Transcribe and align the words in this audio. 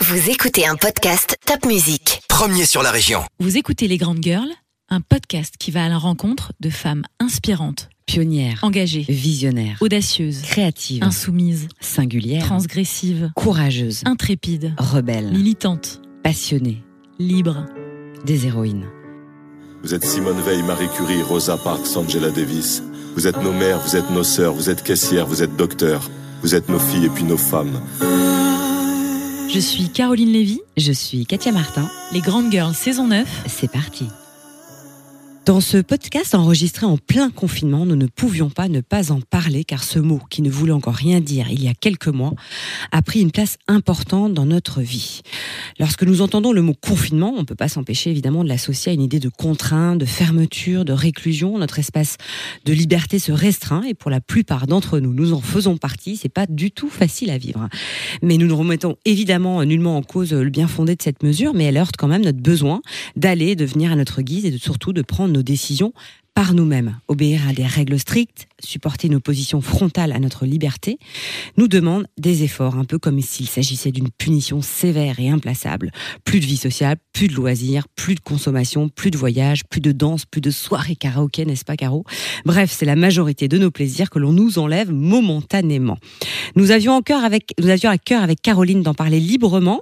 Vous 0.00 0.30
écoutez 0.30 0.66
un 0.66 0.76
podcast 0.76 1.38
Top 1.46 1.64
Music. 1.66 2.22
Premier 2.28 2.66
sur 2.66 2.82
la 2.82 2.90
région. 2.90 3.20
Vous 3.38 3.56
écoutez 3.56 3.88
Les 3.88 3.96
Grandes 3.96 4.22
Girls, 4.22 4.50
un 4.90 5.00
podcast 5.00 5.54
qui 5.58 5.70
va 5.70 5.84
à 5.84 5.88
la 5.88 5.96
rencontre 5.98 6.52
de 6.60 6.68
femmes 6.70 7.02
inspirantes, 7.18 7.88
Pionnière, 8.04 8.58
engagées, 8.62 9.06
visionnaire, 9.08 9.78
audacieuses, 9.80 10.42
créative, 10.42 11.02
insoumises, 11.02 11.68
singulière, 11.80 12.44
transgressives, 12.44 13.30
courageuse, 13.34 14.02
intrépides, 14.04 14.74
rebelle, 14.78 15.32
militantes, 15.32 16.02
passionnée, 16.22 16.82
libres. 17.18 17.64
des 18.24 18.46
héroïnes. 18.46 18.86
Vous 19.82 19.94
êtes 19.94 20.04
Simone 20.04 20.40
Veil, 20.42 20.62
Marie 20.62 20.88
Curie, 20.94 21.22
Rosa 21.22 21.56
Parks, 21.56 21.96
Angela 21.96 22.30
Davis. 22.30 22.82
Vous 23.16 23.26
êtes 23.26 23.40
nos 23.42 23.52
mères, 23.52 23.80
vous 23.80 23.96
êtes 23.96 24.10
nos 24.10 24.24
sœurs, 24.24 24.52
vous 24.52 24.68
êtes 24.68 24.82
caissières, 24.82 25.26
vous 25.26 25.42
êtes 25.42 25.56
docteurs. 25.56 26.10
Vous 26.42 26.54
êtes 26.54 26.68
nos 26.68 26.78
filles 26.78 27.06
et 27.06 27.08
puis 27.08 27.24
nos 27.24 27.38
femmes. 27.38 27.80
Je 29.48 29.60
suis 29.60 29.88
Caroline 29.88 30.30
Lévy, 30.32 30.60
Je 30.76 30.92
suis 30.92 31.24
Katia 31.26 31.52
Martin, 31.52 31.88
Les 32.12 32.20
Grandes 32.20 32.50
Girls 32.50 32.74
saison 32.74 33.06
9. 33.06 33.26
c'est 33.46 33.70
parti. 33.70 34.06
Dans 35.46 35.60
ce 35.60 35.76
podcast 35.76 36.34
enregistré 36.34 36.86
en 36.86 36.96
plein 36.96 37.30
confinement, 37.30 37.86
nous 37.86 37.94
ne 37.94 38.08
pouvions 38.08 38.50
pas 38.50 38.66
ne 38.66 38.80
pas 38.80 39.12
en 39.12 39.20
parler 39.20 39.62
car 39.62 39.84
ce 39.84 40.00
mot, 40.00 40.20
qui 40.28 40.42
ne 40.42 40.50
voulait 40.50 40.72
encore 40.72 40.96
rien 40.96 41.20
dire 41.20 41.46
il 41.52 41.62
y 41.62 41.68
a 41.68 41.72
quelques 41.72 42.08
mois, 42.08 42.32
a 42.90 43.00
pris 43.00 43.20
une 43.20 43.30
place 43.30 43.56
importante 43.68 44.34
dans 44.34 44.44
notre 44.44 44.80
vie. 44.80 45.20
Lorsque 45.78 46.02
nous 46.02 46.20
entendons 46.20 46.50
le 46.50 46.62
mot 46.62 46.74
confinement, 46.74 47.32
on 47.36 47.42
ne 47.42 47.44
peut 47.44 47.54
pas 47.54 47.68
s'empêcher 47.68 48.10
évidemment 48.10 48.42
de 48.42 48.48
l'associer 48.48 48.90
à 48.90 48.94
une 48.96 49.02
idée 49.02 49.20
de 49.20 49.28
contrainte, 49.28 49.98
de 49.98 50.04
fermeture, 50.04 50.84
de 50.84 50.92
réclusion. 50.92 51.58
Notre 51.58 51.78
espace 51.78 52.16
de 52.64 52.72
liberté 52.72 53.20
se 53.20 53.30
restreint 53.30 53.84
et 53.84 53.94
pour 53.94 54.10
la 54.10 54.20
plupart 54.20 54.66
d'entre 54.66 54.98
nous, 54.98 55.14
nous 55.14 55.32
en 55.32 55.40
faisons 55.40 55.76
partie. 55.76 56.16
C'est 56.16 56.28
pas 56.28 56.46
du 56.48 56.72
tout 56.72 56.88
facile 56.88 57.30
à 57.30 57.38
vivre. 57.38 57.68
Mais 58.20 58.36
nous 58.36 58.48
ne 58.48 58.52
remettons 58.52 58.96
évidemment 59.04 59.64
nullement 59.64 59.96
en 59.96 60.02
cause 60.02 60.32
le 60.32 60.50
bien 60.50 60.66
fondé 60.66 60.96
de 60.96 61.02
cette 61.02 61.22
mesure, 61.22 61.54
mais 61.54 61.66
elle 61.66 61.76
heurte 61.76 61.94
quand 61.96 62.08
même 62.08 62.24
notre 62.24 62.42
besoin 62.42 62.82
d'aller, 63.14 63.54
de 63.54 63.64
venir 63.64 63.92
à 63.92 63.94
notre 63.94 64.22
guise 64.22 64.44
et 64.44 64.50
de, 64.50 64.58
surtout 64.58 64.92
de 64.92 65.02
prendre 65.02 65.35
nos 65.36 65.42
décisions 65.42 65.92
par 66.36 66.52
nous-mêmes. 66.52 67.00
Obéir 67.08 67.48
à 67.48 67.54
des 67.54 67.64
règles 67.64 67.98
strictes, 67.98 68.46
supporter 68.62 69.06
une 69.06 69.14
opposition 69.14 69.62
frontale 69.62 70.12
à 70.12 70.18
notre 70.18 70.44
liberté, 70.44 70.98
nous 71.56 71.66
demande 71.66 72.06
des 72.18 72.42
efforts, 72.42 72.76
un 72.76 72.84
peu 72.84 72.98
comme 72.98 73.22
s'il 73.22 73.48
s'agissait 73.48 73.90
d'une 73.90 74.10
punition 74.10 74.60
sévère 74.60 75.18
et 75.18 75.30
implaçable. 75.30 75.92
Plus 76.24 76.40
de 76.40 76.44
vie 76.44 76.58
sociale, 76.58 76.98
plus 77.14 77.28
de 77.28 77.34
loisirs, 77.34 77.88
plus 77.96 78.16
de 78.16 78.20
consommation, 78.20 78.90
plus 78.90 79.10
de 79.10 79.16
voyages, 79.16 79.64
plus 79.64 79.80
de 79.80 79.92
danse, 79.92 80.26
plus 80.26 80.42
de 80.42 80.50
soirées 80.50 80.94
karaoké, 80.94 81.46
n'est-ce 81.46 81.64
pas 81.64 81.76
Caro? 81.76 82.04
Bref, 82.44 82.70
c'est 82.70 82.84
la 82.84 82.96
majorité 82.96 83.48
de 83.48 83.56
nos 83.56 83.70
plaisirs 83.70 84.10
que 84.10 84.18
l'on 84.18 84.32
nous 84.32 84.58
enlève 84.58 84.92
momentanément. 84.92 85.96
Nous 86.54 86.70
avions, 86.70 86.92
en 86.92 87.00
cœur 87.00 87.24
avec, 87.24 87.54
nous 87.58 87.70
avions 87.70 87.88
à 87.88 87.96
cœur 87.96 88.22
avec 88.22 88.42
Caroline 88.42 88.82
d'en 88.82 88.92
parler 88.92 89.20
librement 89.20 89.80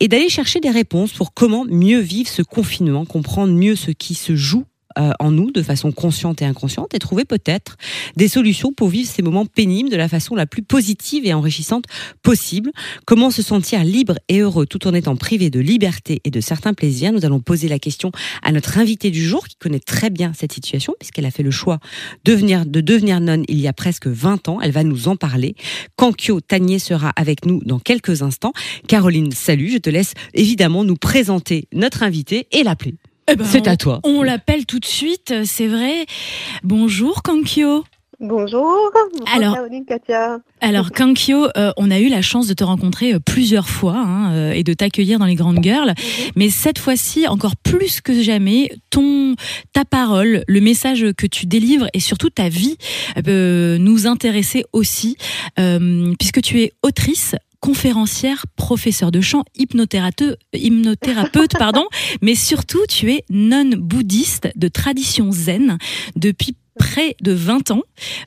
et 0.00 0.08
d'aller 0.08 0.28
chercher 0.28 0.58
des 0.58 0.70
réponses 0.70 1.12
pour 1.12 1.32
comment 1.32 1.64
mieux 1.64 2.00
vivre 2.00 2.28
ce 2.28 2.42
confinement, 2.42 3.04
comprendre 3.04 3.52
mieux 3.52 3.76
ce 3.76 3.92
qui 3.92 4.16
se 4.16 4.34
joue 4.34 4.64
euh, 4.98 5.12
en 5.18 5.30
nous 5.30 5.50
de 5.50 5.62
façon 5.62 5.92
consciente 5.92 6.42
et 6.42 6.44
inconsciente 6.44 6.94
et 6.94 6.98
trouver 6.98 7.24
peut-être 7.24 7.76
des 8.16 8.28
solutions 8.28 8.72
pour 8.72 8.88
vivre 8.88 9.08
ces 9.08 9.22
moments 9.22 9.46
pénibles 9.46 9.90
de 9.90 9.96
la 9.96 10.08
façon 10.08 10.34
la 10.34 10.46
plus 10.46 10.62
positive 10.62 11.26
et 11.26 11.34
enrichissante 11.34 11.84
possible. 12.22 12.70
Comment 13.06 13.30
se 13.30 13.42
sentir 13.42 13.84
libre 13.84 14.14
et 14.28 14.40
heureux 14.40 14.66
tout 14.66 14.86
en 14.86 14.94
étant 14.94 15.16
privé 15.16 15.50
de 15.50 15.60
liberté 15.60 16.20
et 16.24 16.30
de 16.30 16.40
certains 16.40 16.74
plaisirs? 16.74 17.12
Nous 17.12 17.24
allons 17.24 17.40
poser 17.40 17.68
la 17.68 17.78
question 17.78 18.12
à 18.42 18.52
notre 18.52 18.78
invitée 18.78 19.10
du 19.10 19.24
jour 19.24 19.46
qui 19.46 19.56
connaît 19.56 19.80
très 19.80 20.10
bien 20.10 20.32
cette 20.34 20.52
situation 20.52 20.94
puisqu'elle 20.98 21.26
a 21.26 21.30
fait 21.30 21.42
le 21.42 21.50
choix 21.50 21.78
de, 22.24 22.32
venir, 22.32 22.66
de 22.66 22.80
devenir 22.80 23.20
nonne 23.20 23.44
il 23.48 23.60
y 23.60 23.68
a 23.68 23.72
presque 23.72 24.06
20 24.06 24.48
ans. 24.48 24.60
Elle 24.60 24.72
va 24.72 24.84
nous 24.84 25.08
en 25.08 25.16
parler. 25.16 25.54
Kankyo 25.96 26.40
Tanier 26.40 26.78
sera 26.78 27.10
avec 27.16 27.46
nous 27.46 27.60
dans 27.64 27.78
quelques 27.78 28.22
instants. 28.22 28.52
Caroline, 28.88 29.32
salut. 29.32 29.70
Je 29.70 29.78
te 29.78 29.90
laisse 29.90 30.14
évidemment 30.34 30.84
nous 30.84 30.96
présenter 30.96 31.68
notre 31.72 32.02
invitée 32.02 32.46
et 32.52 32.62
l'appeler. 32.62 32.94
Eh 33.28 33.36
ben, 33.36 33.44
C'est 33.44 33.66
on- 33.68 33.70
à 33.70 33.76
toi. 33.76 34.00
On 34.04 34.22
l'appelle 34.22 34.66
tout 34.66 34.78
de 34.80 34.84
suite, 34.86 35.32
c'est 35.44 35.68
vrai. 35.68 36.06
Bonjour 36.62 37.22
Kankyo. 37.22 37.84
Bonjour. 38.20 38.90
Bonjour 38.94 39.28
Alors- 39.34 39.54
Caroline, 39.56 39.84
Katia. 39.84 40.38
Alors 40.60 40.92
Kankyo, 40.92 41.48
euh, 41.56 41.72
on 41.76 41.90
a 41.90 41.98
eu 41.98 42.08
la 42.08 42.22
chance 42.22 42.46
de 42.46 42.54
te 42.54 42.62
rencontrer 42.62 43.14
euh, 43.14 43.18
plusieurs 43.18 43.68
fois 43.68 43.96
hein, 43.96 44.32
euh, 44.32 44.52
et 44.52 44.62
de 44.62 44.74
t'accueillir 44.74 45.18
dans 45.18 45.26
les 45.26 45.34
Grandes 45.34 45.58
Girls. 45.60 45.92
Mais 46.36 46.48
cette 46.48 46.78
fois-ci, 46.78 47.26
encore 47.26 47.56
plus 47.56 48.00
que 48.00 48.20
jamais, 48.22 48.70
ton, 48.90 49.34
ta 49.72 49.84
parole, 49.84 50.44
le 50.46 50.60
message 50.60 51.04
que 51.16 51.26
tu 51.26 51.46
délivres 51.46 51.88
et 51.94 52.00
surtout 52.00 52.30
ta 52.30 52.48
vie 52.48 52.76
euh, 53.26 53.76
nous 53.78 54.06
intéressait 54.06 54.64
aussi, 54.72 55.16
euh, 55.58 56.12
puisque 56.18 56.42
tu 56.42 56.60
es 56.60 56.72
autrice 56.82 57.34
conférencière, 57.62 58.44
professeur 58.56 59.12
de 59.12 59.20
chant, 59.20 59.44
hypnothérapeute, 59.54 60.38
pardon, 61.58 61.86
mais 62.20 62.34
surtout 62.34 62.84
tu 62.88 63.12
es 63.12 63.24
nonne 63.30 63.76
bouddhiste 63.76 64.48
de 64.56 64.68
tradition 64.68 65.30
zen. 65.30 65.78
Depuis 66.16 66.56
près 66.82 67.16
de 67.22 67.32
20 67.32 67.70
ans. 67.70 67.82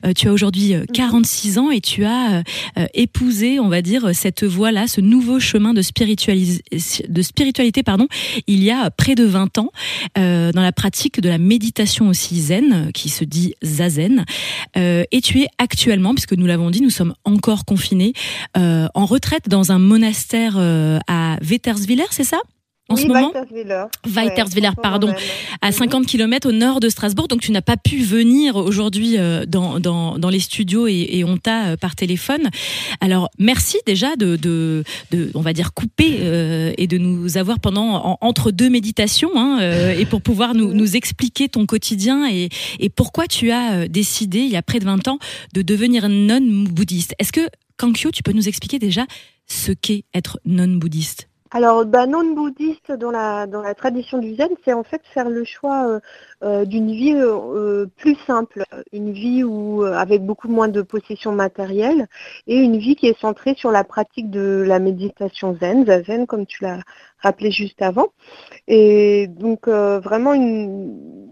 Euh, 0.06 0.12
tu 0.16 0.28
as 0.28 0.32
aujourd'hui 0.32 0.74
euh, 0.74 0.86
46 0.92 1.58
ans 1.58 1.70
et 1.70 1.82
tu 1.82 2.04
as 2.04 2.38
euh, 2.38 2.42
euh, 2.78 2.86
épousé, 2.94 3.60
on 3.60 3.68
va 3.68 3.82
dire, 3.82 4.10
cette 4.14 4.44
voie-là, 4.44 4.88
ce 4.88 5.02
nouveau 5.02 5.38
chemin 5.38 5.74
de, 5.74 5.82
spiritualité, 5.82 7.82
pardon, 7.82 8.08
il 8.46 8.64
y 8.64 8.70
a 8.70 8.90
près 8.90 9.14
de 9.14 9.24
20 9.24 9.58
ans, 9.58 9.70
euh, 10.16 10.52
dans 10.52 10.62
la 10.62 10.72
pratique 10.72 11.20
de 11.20 11.28
la 11.28 11.36
méditation 11.36 12.08
aussi 12.08 12.40
zen, 12.40 12.72
euh, 12.72 12.90
qui 12.92 13.10
se 13.10 13.24
dit 13.24 13.54
zazen. 13.62 14.24
Euh, 14.78 15.04
et 15.12 15.20
tu 15.20 15.42
es 15.42 15.48
actuellement, 15.58 16.14
puisque 16.14 16.32
nous 16.32 16.46
l'avons 16.46 16.70
dit, 16.70 16.80
nous 16.80 16.88
sommes 16.88 17.14
encore 17.24 17.66
confinés, 17.66 18.14
euh, 18.56 18.88
en 18.94 19.04
retraite 19.04 19.50
dans 19.50 19.70
un 19.70 19.78
monastère 19.78 20.54
euh, 20.56 20.98
à 21.08 21.36
Vetterswiller, 21.42 22.06
c'est 22.10 22.24
ça? 22.24 22.38
En 22.88 22.94
oui, 22.94 23.02
ce 23.02 23.06
moment 23.08 23.32
Weiterswiller. 24.06 24.68
Ouais, 24.68 24.74
pardon. 24.82 25.12
à 25.60 25.72
50 25.72 26.06
km 26.06 26.48
au 26.48 26.52
nord 26.52 26.78
de 26.80 26.88
Strasbourg, 26.88 27.26
donc 27.26 27.40
tu 27.40 27.50
n'as 27.50 27.60
pas 27.62 27.76
pu 27.76 27.98
venir 28.02 28.54
aujourd'hui 28.56 29.18
euh, 29.18 29.44
dans, 29.44 29.80
dans, 29.80 30.18
dans 30.18 30.28
les 30.30 30.38
studios 30.40 30.86
et, 30.86 31.08
et 31.12 31.24
on 31.24 31.36
t'a 31.36 31.66
euh, 31.70 31.76
par 31.76 31.96
téléphone. 31.96 32.48
Alors 33.00 33.28
merci 33.38 33.78
déjà 33.86 34.14
de, 34.16 34.36
de, 34.36 34.84
de 35.10 35.30
on 35.34 35.40
va 35.40 35.52
dire 35.52 35.72
couper 35.74 36.18
euh, 36.20 36.72
et 36.78 36.86
de 36.86 36.98
nous 36.98 37.36
avoir 37.38 37.58
pendant 37.58 37.94
en- 37.96 38.18
entre 38.20 38.52
deux 38.52 38.70
méditations 38.70 39.30
hein, 39.34 39.58
euh, 39.60 39.90
et 39.98 40.04
pour 40.06 40.22
pouvoir 40.22 40.54
nous, 40.54 40.72
nous 40.72 40.96
expliquer 40.96 41.48
ton 41.48 41.66
quotidien 41.66 42.28
et, 42.30 42.48
et 42.78 42.88
pourquoi 42.88 43.26
tu 43.26 43.50
as 43.50 43.72
euh, 43.72 43.88
décidé 43.88 44.38
il 44.40 44.50
y 44.50 44.56
a 44.56 44.62
près 44.62 44.78
de 44.78 44.84
20 44.84 45.08
ans 45.08 45.18
de 45.54 45.62
devenir 45.62 46.08
non 46.08 46.40
bouddhiste. 46.70 47.14
Est-ce 47.18 47.32
que 47.32 47.48
Kankyo, 47.78 48.10
tu 48.12 48.22
peux 48.22 48.32
nous 48.32 48.46
expliquer 48.48 48.78
déjà 48.78 49.06
ce 49.48 49.72
qu'est 49.72 50.04
être 50.14 50.38
non 50.44 50.68
bouddhiste 50.68 51.28
Alors, 51.52 51.84
bah, 51.86 52.06
non-bouddhiste 52.06 52.90
dans 52.92 53.12
la, 53.12 53.46
dans 53.46 53.62
la 53.62 53.74
tradition 53.74 54.18
du 54.18 54.34
zen, 54.34 54.48
c'est 54.64 54.72
en 54.72 54.82
fait 54.82 55.00
faire 55.14 55.30
le 55.30 55.44
choix 55.44 55.86
euh, 55.88 56.00
euh, 56.42 56.64
d'une 56.64 56.90
vie 56.90 57.14
euh, 57.14 57.86
plus 57.96 58.16
simple, 58.26 58.64
une 58.92 59.12
vie 59.12 59.44
où, 59.44 59.82
avec 59.84 60.24
beaucoup 60.24 60.48
moins 60.48 60.68
de 60.68 60.82
possessions 60.82 61.32
matérielles 61.32 62.08
et 62.48 62.56
une 62.56 62.78
vie 62.78 62.96
qui 62.96 63.06
est 63.06 63.18
centrée 63.20 63.54
sur 63.56 63.70
la 63.70 63.84
pratique 63.84 64.28
de 64.30 64.64
la 64.66 64.80
méditation 64.80 65.56
zen, 65.60 65.86
zazen 65.86 66.26
comme 66.26 66.46
tu 66.46 66.64
l'as 66.64 66.80
rappelé 67.20 67.52
juste 67.52 67.80
avant. 67.80 68.08
Et 68.66 69.28
donc, 69.28 69.68
vraiment, 69.68 70.34
une, 70.34 71.25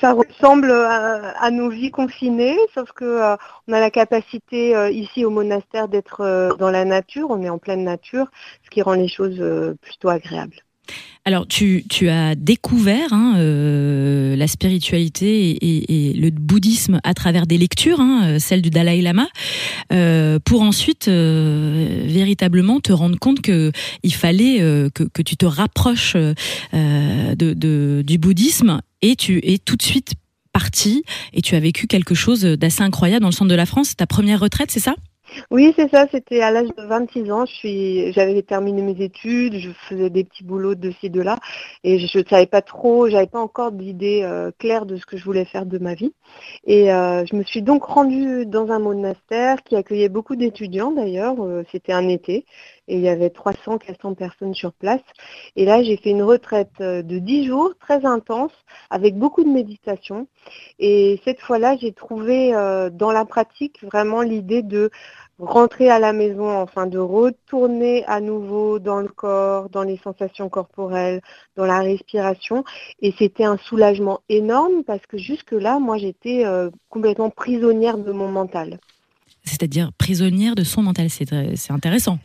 ça 0.00 0.12
ressemble 0.12 0.70
à, 0.70 1.30
à 1.38 1.50
nos 1.50 1.70
vies 1.70 1.90
confinées, 1.90 2.58
sauf 2.74 2.92
que 2.92 3.04
euh, 3.04 3.36
on 3.66 3.72
a 3.72 3.80
la 3.80 3.90
capacité 3.90 4.76
euh, 4.76 4.90
ici 4.90 5.24
au 5.24 5.30
monastère 5.30 5.88
d'être 5.88 6.20
euh, 6.20 6.54
dans 6.56 6.70
la 6.70 6.84
nature, 6.84 7.30
on 7.30 7.42
est 7.42 7.48
en 7.48 7.58
pleine 7.58 7.84
nature, 7.84 8.30
ce 8.64 8.70
qui 8.70 8.82
rend 8.82 8.94
les 8.94 9.08
choses 9.08 9.40
euh, 9.40 9.74
plutôt 9.82 10.08
agréables. 10.08 10.67
Alors, 11.28 11.46
tu, 11.46 11.84
tu 11.90 12.08
as 12.08 12.34
découvert 12.34 13.12
hein, 13.12 13.34
euh, 13.36 14.34
la 14.34 14.46
spiritualité 14.46 15.58
et, 15.60 16.14
le 16.14 16.30
bouddhisme 16.30 17.00
à 17.04 17.12
travers 17.12 17.46
des 17.46 17.58
lectures, 17.58 18.00
hein, 18.00 18.22
euh, 18.24 18.38
celles 18.38 18.62
du 18.62 18.70
Dalai 18.70 19.02
Lama, 19.02 19.28
euh, 19.92 20.38
pour 20.42 20.62
ensuite 20.62 21.06
véritablement 21.06 22.80
te 22.80 22.92
rendre 22.92 23.18
compte 23.18 23.42
que 23.42 23.72
il 24.02 24.14
fallait 24.14 24.58
que, 24.94 25.22
tu 25.22 25.36
te 25.36 25.44
rapproches 25.44 26.16
du 26.72 28.18
bouddhisme 28.18 28.80
et 29.02 29.14
tu 29.14 29.38
es 29.42 29.58
tout 29.58 29.76
de 29.76 29.82
suite 29.82 30.14
parti 30.54 31.02
et 31.34 31.42
tu 31.42 31.54
as 31.54 31.60
vécu 31.60 31.86
quelque 31.86 32.14
chose 32.14 32.40
d'assez 32.40 32.82
incroyable 32.82 33.20
dans 33.20 33.28
le 33.28 33.34
centre 33.34 33.50
de 33.50 33.54
la 33.54 33.66
France. 33.66 33.96
Ta 33.96 34.06
première 34.06 34.40
retraite, 34.40 34.70
c'est 34.70 34.80
ça? 34.80 34.94
Oui, 35.50 35.72
c'est 35.76 35.90
ça, 35.90 36.06
c'était 36.10 36.40
à 36.40 36.50
l'âge 36.50 36.68
de 36.76 36.82
26 36.82 37.30
ans, 37.30 37.44
j'avais 37.46 38.42
terminé 38.42 38.82
mes 38.82 39.02
études, 39.02 39.56
je 39.58 39.70
faisais 39.88 40.10
des 40.10 40.24
petits 40.24 40.44
boulots 40.44 40.74
de 40.74 40.90
ci, 41.00 41.10
de 41.10 41.20
là, 41.20 41.36
et 41.84 41.98
je 41.98 42.18
ne 42.18 42.24
savais 42.24 42.46
pas 42.46 42.62
trop, 42.62 43.08
j'avais 43.08 43.26
pas 43.26 43.40
encore 43.40 43.72
d'idée 43.72 44.22
euh, 44.22 44.50
claire 44.58 44.86
de 44.86 44.96
ce 44.96 45.06
que 45.06 45.16
je 45.16 45.24
voulais 45.24 45.44
faire 45.44 45.66
de 45.66 45.78
ma 45.78 45.94
vie. 45.94 46.12
Et 46.64 46.92
euh, 46.92 47.24
je 47.26 47.36
me 47.36 47.42
suis 47.44 47.62
donc 47.62 47.84
rendue 47.84 48.46
dans 48.46 48.70
un 48.70 48.78
monastère 48.78 49.62
qui 49.64 49.76
accueillait 49.76 50.08
beaucoup 50.08 50.36
d'étudiants 50.36 50.92
d'ailleurs, 50.92 51.36
euh, 51.40 51.62
c'était 51.72 51.92
un 51.92 52.08
été, 52.08 52.46
et 52.88 52.96
il 52.96 53.02
y 53.02 53.08
avait 53.08 53.30
300, 53.30 53.78
400 53.78 54.14
personnes 54.14 54.54
sur 54.54 54.72
place. 54.72 55.02
Et 55.56 55.64
là, 55.64 55.82
j'ai 55.82 55.96
fait 55.96 56.10
une 56.10 56.22
retraite 56.22 56.72
euh, 56.80 57.02
de 57.02 57.18
10 57.18 57.46
jours, 57.46 57.72
très 57.78 58.04
intense, 58.04 58.52
avec 58.90 59.16
beaucoup 59.16 59.44
de 59.44 59.50
méditation. 59.50 60.26
Et 60.78 61.20
cette 61.24 61.40
fois-là, 61.40 61.76
j'ai 61.80 61.92
trouvé 61.92 62.54
euh, 62.54 62.90
dans 62.90 63.12
la 63.12 63.24
pratique 63.24 63.84
vraiment 63.84 64.22
l'idée 64.22 64.62
de 64.62 64.90
rentrer 65.38 65.88
à 65.88 66.00
la 66.00 66.12
maison 66.12 66.50
enfin 66.50 66.86
de 66.86 66.98
retourner 66.98 68.04
à 68.06 68.20
nouveau 68.20 68.80
dans 68.80 68.98
le 68.98 69.08
corps, 69.08 69.68
dans 69.68 69.84
les 69.84 69.98
sensations 69.98 70.48
corporelles, 70.48 71.20
dans 71.56 71.66
la 71.66 71.80
respiration. 71.80 72.64
Et 73.02 73.14
c'était 73.18 73.44
un 73.44 73.58
soulagement 73.58 74.20
énorme 74.28 74.82
parce 74.84 75.06
que 75.06 75.18
jusque-là, 75.18 75.78
moi, 75.78 75.98
j'étais 75.98 76.44
euh, 76.44 76.70
complètement 76.88 77.30
prisonnière 77.30 77.98
de 77.98 78.12
mon 78.12 78.28
mental. 78.28 78.80
C'est-à-dire 79.44 79.92
prisonnière 79.96 80.54
de 80.54 80.64
son 80.64 80.82
mental, 80.82 81.08
c'est 81.10 81.70
intéressant. 81.70 82.18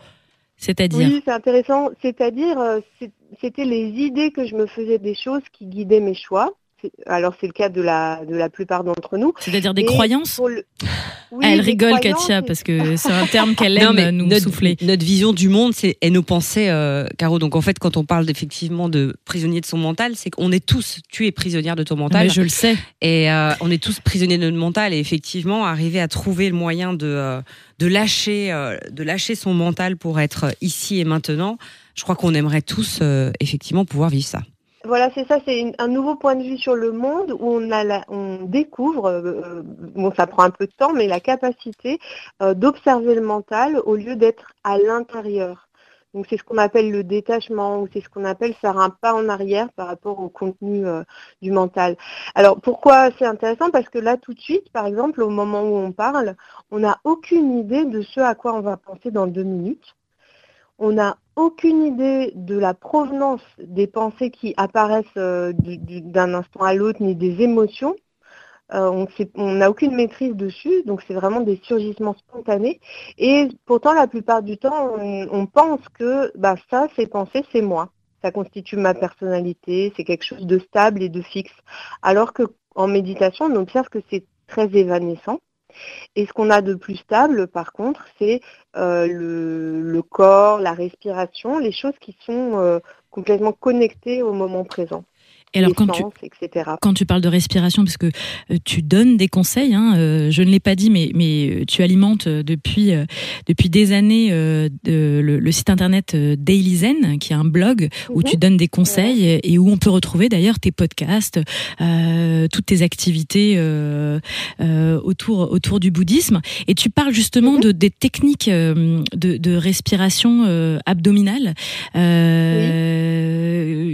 C'est-à-dire 0.64 1.08
Oui, 1.08 1.22
c'est 1.26 1.32
intéressant. 1.32 1.90
C'est-à-dire, 2.02 2.58
euh, 2.58 2.80
c'était 3.42 3.66
les 3.66 3.90
idées 3.90 4.32
que 4.32 4.46
je 4.46 4.56
me 4.56 4.66
faisais 4.66 4.98
des 4.98 5.14
choses 5.14 5.44
qui 5.52 5.66
guidaient 5.66 6.00
mes 6.00 6.14
choix 6.14 6.54
alors 7.06 7.34
c'est 7.40 7.48
le 7.48 7.54
cas 7.54 7.70
de 7.70 7.82
la, 7.82 8.22
de 8.26 8.36
la 8.36 8.50
plupart 8.50 8.84
d'entre 8.84 9.18
nous. 9.18 9.34
C'est-à-dire 9.40 9.74
des 9.74 9.86
croyances 9.86 10.42
Elle 11.42 11.62
rigole, 11.62 12.00
Katia, 12.00 12.42
parce 12.42 12.64
que 12.64 12.96
c'est 12.96 13.12
un 13.12 13.26
terme 13.26 13.56
qu'elle 13.56 13.78
aime 13.82 14.10
nous 14.10 14.26
notre, 14.26 14.44
souffler. 14.44 14.78
Notre 14.82 15.06
vision 15.06 15.34
du 15.34 15.50
monde 15.50 15.74
c'est, 15.74 15.98
et 16.02 16.10
nos 16.10 16.24
pensées, 16.24 16.70
euh, 16.70 17.08
Caro. 17.18 17.40
Donc 17.40 17.56
en 17.56 17.62
fait, 17.62 17.80
quand 17.80 17.98
on 17.98 18.06
parle 18.06 18.30
effectivement 18.30 18.90
de 18.90 19.16
prisonnier 19.26 19.62
de 19.62 19.66
son 19.66 19.78
mental, 19.78 20.14
c'est 20.16 20.30
qu'on 20.30 20.52
est 20.52 20.66
tous, 20.66 21.00
tu 21.10 21.26
es 21.26 21.32
prisonnière 21.32 21.76
de 21.76 21.84
ton 21.84 21.96
mental. 21.96 22.28
Mais 22.28 22.34
je 22.34 22.42
le 22.42 22.50
sais. 22.50 22.76
Et 23.02 23.32
euh, 23.32 23.52
on 23.62 23.72
est 23.72 23.82
tous 23.82 24.00
prisonniers 24.00 24.38
de 24.38 24.46
notre 24.46 24.58
mental. 24.58 24.94
Et 24.94 25.00
effectivement, 25.00 25.66
arriver 25.66 26.00
à 26.00 26.08
trouver 26.08 26.50
le 26.50 26.56
moyen 26.56 26.94
de, 26.94 27.08
euh, 27.08 27.42
de, 27.80 27.88
lâcher, 27.88 28.54
de 28.92 29.04
lâcher 29.04 29.36
son 29.36 29.54
mental 29.54 29.98
pour 29.98 30.20
être 30.20 30.56
ici 30.62 31.00
et 31.00 31.06
maintenant, 31.06 31.58
je 31.96 32.04
crois 32.04 32.16
qu'on 32.16 32.34
aimerait 32.34 32.62
tous 32.62 33.02
effectivement 33.40 33.86
pouvoir 33.86 34.10
vivre 34.10 34.26
ça. 34.26 34.42
Voilà, 34.86 35.10
c'est 35.16 35.26
ça, 35.30 35.40
c'est 35.46 35.74
un 35.80 35.88
nouveau 35.88 36.16
point 36.18 36.36
de 36.36 36.44
vue 36.44 36.58
sur 36.58 36.76
le 36.76 36.92
monde 36.92 37.32
où 37.40 37.58
on, 38.10 38.44
découvre, 38.44 39.06
euh, 39.06 39.22
euh, 39.24 39.62
bon 39.64 40.12
ça 40.14 40.28
prend 40.28 40.44
un 40.44 40.50
peu 40.50 40.68
de 40.68 40.74
temps, 40.74 40.92
mais 40.92 41.08
la 41.08 41.22
capacité 41.22 42.00
euh, 42.42 42.54
d'observer 42.54 43.16
le 43.16 43.22
mental 43.22 43.80
au 43.86 43.96
lieu 43.96 44.18
d'être 44.18 44.52
à 44.66 44.78
l'intérieur. 44.78 45.70
Donc 46.14 46.26
c'est 46.30 46.38
ce 46.38 46.44
qu'on 46.44 46.58
appelle 46.58 46.92
le 46.92 47.06
détachement 47.06 47.82
ou 47.82 47.88
c'est 47.94 48.02
ce 48.02 48.10
qu'on 48.10 48.26
appelle 48.26 48.54
faire 48.56 48.78
un 48.78 48.90
pas 48.90 49.14
en 49.14 49.30
arrière 49.30 49.72
par 49.72 49.88
rapport 49.88 50.20
au 50.20 50.28
contenu 50.28 50.84
du 51.42 51.52
mental. 51.52 51.96
Alors 52.36 52.60
pourquoi 52.62 53.10
c'est 53.18 53.26
intéressant? 53.26 53.72
Parce 53.72 53.90
que 53.90 54.00
là 54.00 54.18
tout 54.18 54.34
de 54.34 54.40
suite, 54.40 54.70
par 54.72 54.86
exemple, 54.86 55.24
au 55.24 55.30
moment 55.30 55.64
où 55.64 55.76
on 55.78 55.92
parle, 55.94 56.36
on 56.72 56.80
n'a 56.80 57.00
aucune 57.04 57.58
idée 57.58 57.86
de 57.86 58.02
ce 58.02 58.20
à 58.20 58.36
quoi 58.36 58.54
on 58.54 58.62
va 58.62 58.78
penser 58.78 59.12
dans 59.12 59.28
deux 59.28 59.44
minutes. 59.44 59.96
On 60.78 60.92
n'a 60.92 61.18
aucune 61.36 61.86
idée 61.86 62.32
de 62.36 62.58
la 62.58 62.74
provenance 62.74 63.42
des 63.60 63.88
pensées 63.88 64.30
qui 64.32 64.54
apparaissent 64.58 65.06
euh, 65.18 65.54
d'un 65.54 66.34
instant 66.34 66.62
à 66.62 66.74
l'autre, 66.74 67.02
ni 67.02 67.16
des 67.16 67.42
émotions. 67.42 67.96
Euh, 68.74 69.06
on 69.36 69.54
n'a 69.54 69.70
aucune 69.70 69.96
maîtrise 69.96 70.36
dessus, 70.36 70.84
donc 70.86 71.04
c'est 71.08 71.14
vraiment 71.14 71.42
des 71.42 71.60
surgissements 71.64 72.16
spontanés. 72.16 72.80
Et 73.18 73.50
pourtant, 73.66 73.94
la 73.94 74.08
plupart 74.08 74.42
du 74.42 74.58
temps, 74.58 74.96
on, 74.98 75.46
pense 75.46 75.82
que 75.94 76.32
bah, 76.38 76.56
ça, 76.70 76.88
ces 76.96 77.08
pensées, 77.08 77.44
c'est 77.52 77.62
moi. 77.62 77.90
Ça 78.22 78.32
constitue 78.32 78.78
ma 78.78 78.94
personnalité, 78.94 79.92
c'est 79.96 80.06
quelque 80.06 80.24
chose 80.24 80.48
de 80.48 80.58
stable 80.60 81.04
et 81.04 81.10
de 81.10 81.22
fixe. 81.22 81.54
Alors 82.02 82.32
qu'en 82.34 82.88
méditation, 82.88 83.46
on 83.46 83.56
observe 83.58 83.90
que 83.90 84.00
c'est 84.10 84.26
très 84.48 84.74
évanescent. 84.76 85.40
Et 86.16 86.26
ce 86.26 86.34
qu'on 86.34 86.50
a 86.50 86.62
de 86.62 86.76
plus 86.76 86.96
stable, 86.96 87.48
par 87.48 87.74
contre, 87.74 88.06
c'est 88.20 88.42
euh, 88.76 89.08
le, 89.08 90.02
corps, 90.02 90.60
la 90.60 90.74
respiration, 90.74 91.60
les 91.60 91.72
choses 91.72 91.98
qui 92.00 92.16
sont 92.26 92.58
euh, 92.58 92.80
complètement 93.12 93.54
connectées 93.54 94.24
au 94.24 94.34
moment 94.34 94.64
présent. 94.64 95.04
Et 95.54 95.60
alors, 95.60 95.74
quand 95.76 95.88
tu, 95.88 96.04
quand 96.82 96.94
tu 96.94 97.06
parles 97.06 97.22
de 97.22 97.28
respiration, 97.28 97.84
parce 97.84 97.98
que 97.98 98.08
euh, 98.52 98.58
tu 98.64 98.82
donnes 98.82 99.18
des 99.18 99.28
conseils, 99.28 99.76
hein, 99.76 99.94
euh, 99.98 100.32
je 100.32 100.42
ne 100.42 100.50
l'ai 100.50 100.60
pas 100.60 100.76
dit, 100.76 100.90
mais, 100.90 101.12
mais 101.14 101.50
euh, 101.50 101.66
tu 101.68 101.84
alimentes 101.84 102.28
depuis, 102.28 102.92
depuis 103.46 103.70
des 103.70 103.92
années 103.92 104.30
le, 104.32 105.52
site 105.52 105.70
internet 105.70 106.16
Daily 106.16 106.78
Zen, 106.78 107.20
qui 107.20 107.34
est 107.34 107.36
un 107.36 107.46
blog 107.46 107.90
où 108.10 108.20
mhm. 108.20 108.24
tu 108.24 108.38
donnes 108.38 108.58
des 108.58 108.68
conseils 108.68 109.40
et 109.44 109.58
où 109.60 109.70
on 109.70 109.78
peut 109.78 109.92
retrouver 109.92 110.30
d'ailleurs 110.30 110.60
tes 110.60 110.72
podcasts, 110.72 111.40
toutes 112.52 112.66
tes 112.66 112.82
activités 112.82 113.60
autour, 114.60 115.52
autour 115.52 115.80
du 115.80 115.92
bouddhisme. 115.92 116.42
Et 116.68 116.74
tu 116.74 116.90
parles 116.90 117.14
justement 117.14 117.54
mhm. 117.54 117.62
de, 117.62 117.72
des 117.72 117.92
techniques 117.92 118.50
de, 118.50 119.04
de 119.14 119.56
respiration 119.56 120.80
abdominale, 120.86 121.54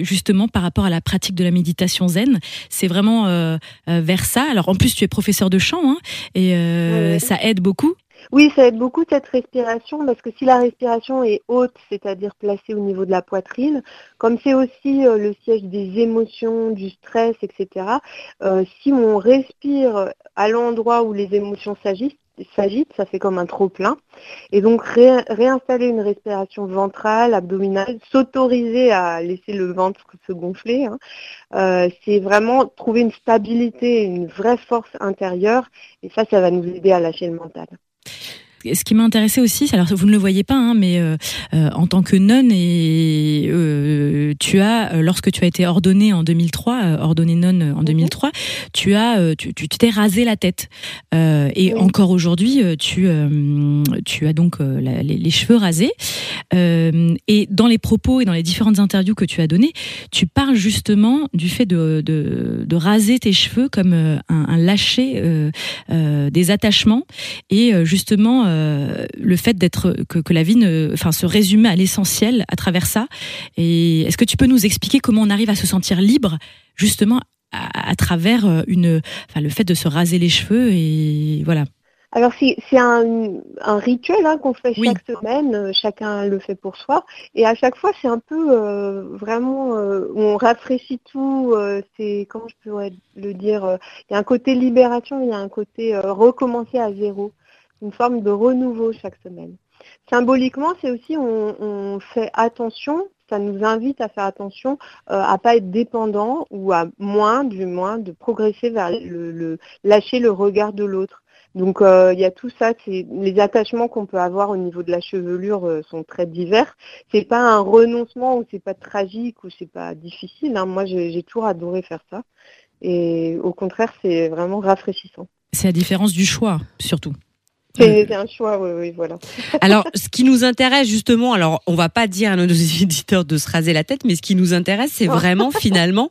justement 0.06 0.48
par 0.48 0.62
rapport 0.62 0.86
à 0.86 0.90
la 0.90 1.02
pratique 1.02 1.36
de 1.36 1.44
la 1.44 1.49
méditation 1.52 2.08
zen. 2.08 2.40
C'est 2.70 2.88
vraiment 2.88 3.28
euh, 3.28 3.58
euh, 3.90 4.02
vers 4.02 4.26
ça. 4.26 4.46
Alors 4.50 4.70
en 4.70 4.76
plus, 4.76 4.96
tu 4.96 5.04
es 5.04 5.08
professeur 5.08 5.50
de 5.50 5.58
chant 5.58 5.82
hein, 5.84 5.98
et 6.36 6.56
euh, 6.56 7.20
ça 7.20 7.38
aide 7.42 7.60
beaucoup. 7.60 7.96
Oui, 8.34 8.52
ça 8.56 8.68
aide 8.68 8.78
beaucoup 8.78 9.06
cette 9.10 9.28
respiration 9.28 10.06
parce 10.06 10.22
que 10.22 10.30
si 10.38 10.44
la 10.46 10.60
respiration 10.60 11.24
est 11.24 11.42
haute, 11.48 11.74
c'est-à-dire 11.90 12.36
placée 12.36 12.74
au 12.74 12.80
niveau 12.80 13.06
de 13.06 13.12
la 13.12 13.22
poitrine, 13.22 13.82
comme 14.18 14.38
c'est 14.44 14.54
aussi 14.54 15.04
le 15.04 15.34
siège 15.46 15.64
des 15.64 16.00
émotions, 16.00 16.72
du 16.72 16.90
stress, 16.90 17.36
etc., 17.42 17.86
si 18.82 18.92
on 18.92 19.18
respire 19.18 20.12
à 20.36 20.50
l'endroit 20.50 21.04
où 21.04 21.14
les 21.14 21.34
émotions 21.34 21.78
s'agissent, 21.82 22.20
s'agite, 22.56 22.92
ça 22.96 23.06
fait 23.06 23.20
comme 23.20 23.38
un 23.38 23.46
trop-plein. 23.46 23.98
Et 24.52 24.62
donc 24.62 24.82
réinstaller 24.84 25.88
une 25.88 26.02
respiration 26.02 26.66
ventrale, 26.66 27.34
abdominale, 27.34 28.00
s'autoriser 28.12 28.92
à 28.92 29.22
laisser 29.22 29.54
le 29.54 29.72
ventre 29.72 30.06
se 30.28 30.34
gonfler, 30.34 30.86
hein. 30.86 30.98
euh, 31.56 31.90
c'est 32.04 32.20
vraiment 32.20 32.66
trouver 32.66 33.02
une 33.02 33.12
stabilité, 33.12 34.04
une 34.04 34.28
vraie 34.28 34.58
force 34.58 34.92
intérieure. 35.00 35.70
Et 36.04 36.10
ça, 36.10 36.24
ça 36.30 36.42
va 36.42 36.52
nous 36.52 36.66
aider 36.66 36.92
à 36.92 37.00
lâcher 37.00 37.28
le 37.28 37.36
mental 37.36 37.68
ce 38.66 38.84
qui 38.84 38.94
m'a 38.94 39.04
intéressé 39.04 39.42
aussi, 39.42 39.70
alors 39.74 39.88
vous 39.92 40.06
ne 40.06 40.12
le 40.12 40.18
voyez 40.18 40.44
pas, 40.44 40.56
hein, 40.56 40.74
mais 40.74 41.00
euh, 41.00 41.16
euh, 41.54 41.70
en 41.74 41.88
tant 41.88 42.04
que 42.04 42.16
nonne, 42.16 42.52
et 42.52 43.46
euh, 43.48 44.34
tu 44.40 44.60
as, 44.60 45.02
lorsque 45.02 45.32
tu 45.32 45.44
as 45.44 45.48
été 45.48 45.66
ordonnée 45.66 46.14
en 46.14 46.24
2003, 46.24 46.98
ordonnée 47.00 47.36
nonne 47.36 47.74
en 47.78 47.84
2003, 47.84 48.30
mhm. 48.30 48.34
tu 48.74 48.96
as, 48.96 49.36
tu 49.36 49.54
t'es 49.54 49.90
rasé 49.90 50.26
la 50.26 50.36
tête. 50.36 50.70
et 51.14 51.74
encore 51.76 52.10
aujourd'hui, 52.10 52.62
tu, 52.78 53.08
tu 54.06 54.28
as 54.28 54.34
donc 54.34 54.58
les, 54.60 55.30
cheveux 55.30 55.56
rasés. 55.58 55.92
et 56.54 57.48
dans 57.50 57.68
les 57.68 57.78
propos 57.78 58.22
et 58.22 58.26
dans 58.26 58.34
les 58.34 58.44
différentes 58.44 58.80
interviews 58.80 59.16
que 59.16 59.26
tu 59.26 59.42
as 59.42 59.48
données, 59.48 59.74
tu 60.12 60.28
parles 60.28 60.56
justement 60.56 61.28
du 61.34 61.50
fait 61.50 61.66
de, 61.66 62.02
de, 62.06 62.66
de 62.66 62.76
raser 62.76 63.20
tes 63.20 63.34
cheveux 63.34 63.70
comme 63.70 63.94
un, 63.94 64.22
un 64.30 64.58
lâcher 64.58 65.22
des 65.90 66.52
attachements 66.52 67.06
et 67.50 67.74
justement 67.86 68.49
euh, 68.50 69.06
le 69.18 69.36
fait 69.36 69.54
d'être 69.54 69.96
que, 70.08 70.34
la 70.34 70.44
vie 70.44 70.56
ne, 70.56 70.90
enfin, 70.94 71.12
se 71.12 71.26
résume 71.26 71.66
à 71.66 71.76
l'essentiel 71.76 72.46
à 72.48 72.56
travers 72.56 72.86
ça. 72.86 73.08
Et 73.58 74.02
est-ce 74.02 74.18
que 74.18 74.26
tu 74.26 74.38
peux 74.38 74.48
nous 74.48 74.66
expliquer 74.66 75.00
comment 75.00 75.22
on 75.22 75.30
arrive 75.30 75.50
à 75.50 75.56
se 75.56 75.68
sentir 75.68 76.02
libre 76.02 76.38
justement 76.76 77.22
à, 77.52 77.96
travers 77.96 78.46
euh, 78.46 78.62
une, 78.68 79.02
enfin, 79.30 79.42
le 79.42 79.50
fait 79.50 79.64
de 79.64 79.74
se 79.74 79.88
raser 79.88 80.20
les 80.20 80.30
cheveux 80.30 80.70
et 80.72 81.42
voilà. 81.46 81.66
Alors 82.12 82.32
c'est 82.40 82.78
un, 82.78 83.34
un, 83.62 83.78
rituel 83.78 84.26
hein, 84.26 84.40
qu'on 84.40 84.54
fait 84.54 84.74
chaque 84.74 85.06
semaine, 85.06 85.54
euh, 85.54 85.72
chacun 85.74 86.26
le 86.26 86.40
fait 86.40 86.56
pour 86.56 86.76
soi, 86.76 87.06
et 87.36 87.46
à 87.46 87.54
chaque 87.54 87.76
fois 87.76 87.92
c'est 88.02 88.08
un 88.08 88.18
peu 88.18 88.56
vraiment 89.14 89.74
on 90.16 90.38
rafraîchit 90.38 91.00
tout, 91.12 91.56
c'est 91.98 92.28
comment 92.30 92.48
je 92.48 92.70
pourrais 92.70 92.94
le 93.16 93.34
dire, 93.34 93.78
il 94.10 94.14
y 94.14 94.16
a 94.16 94.20
un 94.20 94.24
côté 94.24 94.56
libération, 94.56 95.22
il 95.22 95.30
y 95.30 95.34
a 95.34 95.38
un 95.38 95.50
côté 95.50 95.98
recommencer 96.00 96.80
à 96.80 96.92
zéro 96.94 97.32
une 97.82 97.92
forme 97.92 98.22
de 98.22 98.32
renouveau 98.32 98.92
chaque 98.94 99.18
semaine. 99.24 99.56
Symboliquement, 100.10 100.74
c'est 100.82 100.92
aussi 100.92 101.16
on, 101.18 102.00
fait 102.14 102.30
attention, 102.34 103.08
ça 103.30 103.40
nous 103.40 103.64
invite 103.64 104.02
à 104.02 104.10
faire 104.10 104.26
attention 104.26 104.78
euh, 105.10 105.22
à 105.22 105.38
pas 105.38 105.56
être 105.56 105.70
dépendant 105.70 106.48
ou 106.50 106.74
à 106.74 106.86
moins, 106.98 107.44
du 107.44 107.66
moins, 107.66 107.98
de 107.98 108.12
progresser 108.12 108.70
vers 108.70 108.92
le, 108.92 109.58
lâcher 109.84 110.20
le 110.20 110.32
regard 110.32 110.74
de 110.74 110.84
l'autre. 110.84 111.24
Donc 111.56 111.82
euh, 111.82 112.14
il 112.14 112.20
y 112.20 112.26
a 112.26 112.32
tout 112.32 112.50
ça, 112.60 112.74
les 112.86 113.40
attachements 113.40 113.88
qu'on 113.88 114.06
peut 114.06 114.20
avoir 114.20 114.50
au 114.52 114.58
niveau 114.58 114.84
de 114.84 114.92
la 114.92 115.02
chevelure 115.02 115.66
euh, 115.66 115.82
sont 115.90 116.04
très 116.04 116.28
divers. 116.28 116.78
C'est 117.12 117.28
pas 117.28 117.40
un 117.40 117.60
renoncement 117.60 118.38
ou 118.38 118.46
c'est 118.52 118.64
pas 118.64 118.76
tragique 118.76 119.44
ou 119.44 119.50
c'est 119.58 119.72
pas 119.72 119.96
difficile. 119.96 120.56
Hein. 120.58 120.68
Moi 120.68 120.86
j'ai 120.86 121.24
toujours 121.24 121.46
adoré 121.46 121.82
faire 121.82 122.04
ça 122.12 122.22
et 122.82 123.38
au 123.42 123.52
contraire 123.52 123.92
c'est 124.02 124.30
vraiment 124.30 124.60
rafraîchissant. 124.60 125.28
C'est 125.52 125.68
la 125.68 125.72
différence 125.72 126.14
du 126.14 126.26
choix 126.26 126.60
surtout. 126.80 127.14
C'est 127.78 128.14
un 128.14 128.26
choix, 128.28 128.60
oui, 128.60 128.72
oui, 128.76 128.94
voilà. 128.96 129.20
Alors, 129.62 129.86
ce 129.94 130.10
qui 130.10 130.24
nous 130.24 130.44
intéresse 130.44 130.88
justement, 130.88 131.34
alors 131.34 131.62
on 131.68 131.76
va 131.76 131.88
pas 131.88 132.08
dire 132.08 132.32
à 132.32 132.36
nos 132.36 132.46
éditeurs 132.82 133.26
de 133.26 133.38
se 133.38 133.50
raser 133.50 133.74
la 133.74 133.84
tête, 133.84 134.06
mais 134.06 134.16
ce 134.16 134.22
qui 134.22 134.36
nous 134.36 134.54
intéresse, 134.54 134.92
c'est 134.94 135.08
vraiment 135.08 135.52
finalement 135.60 136.10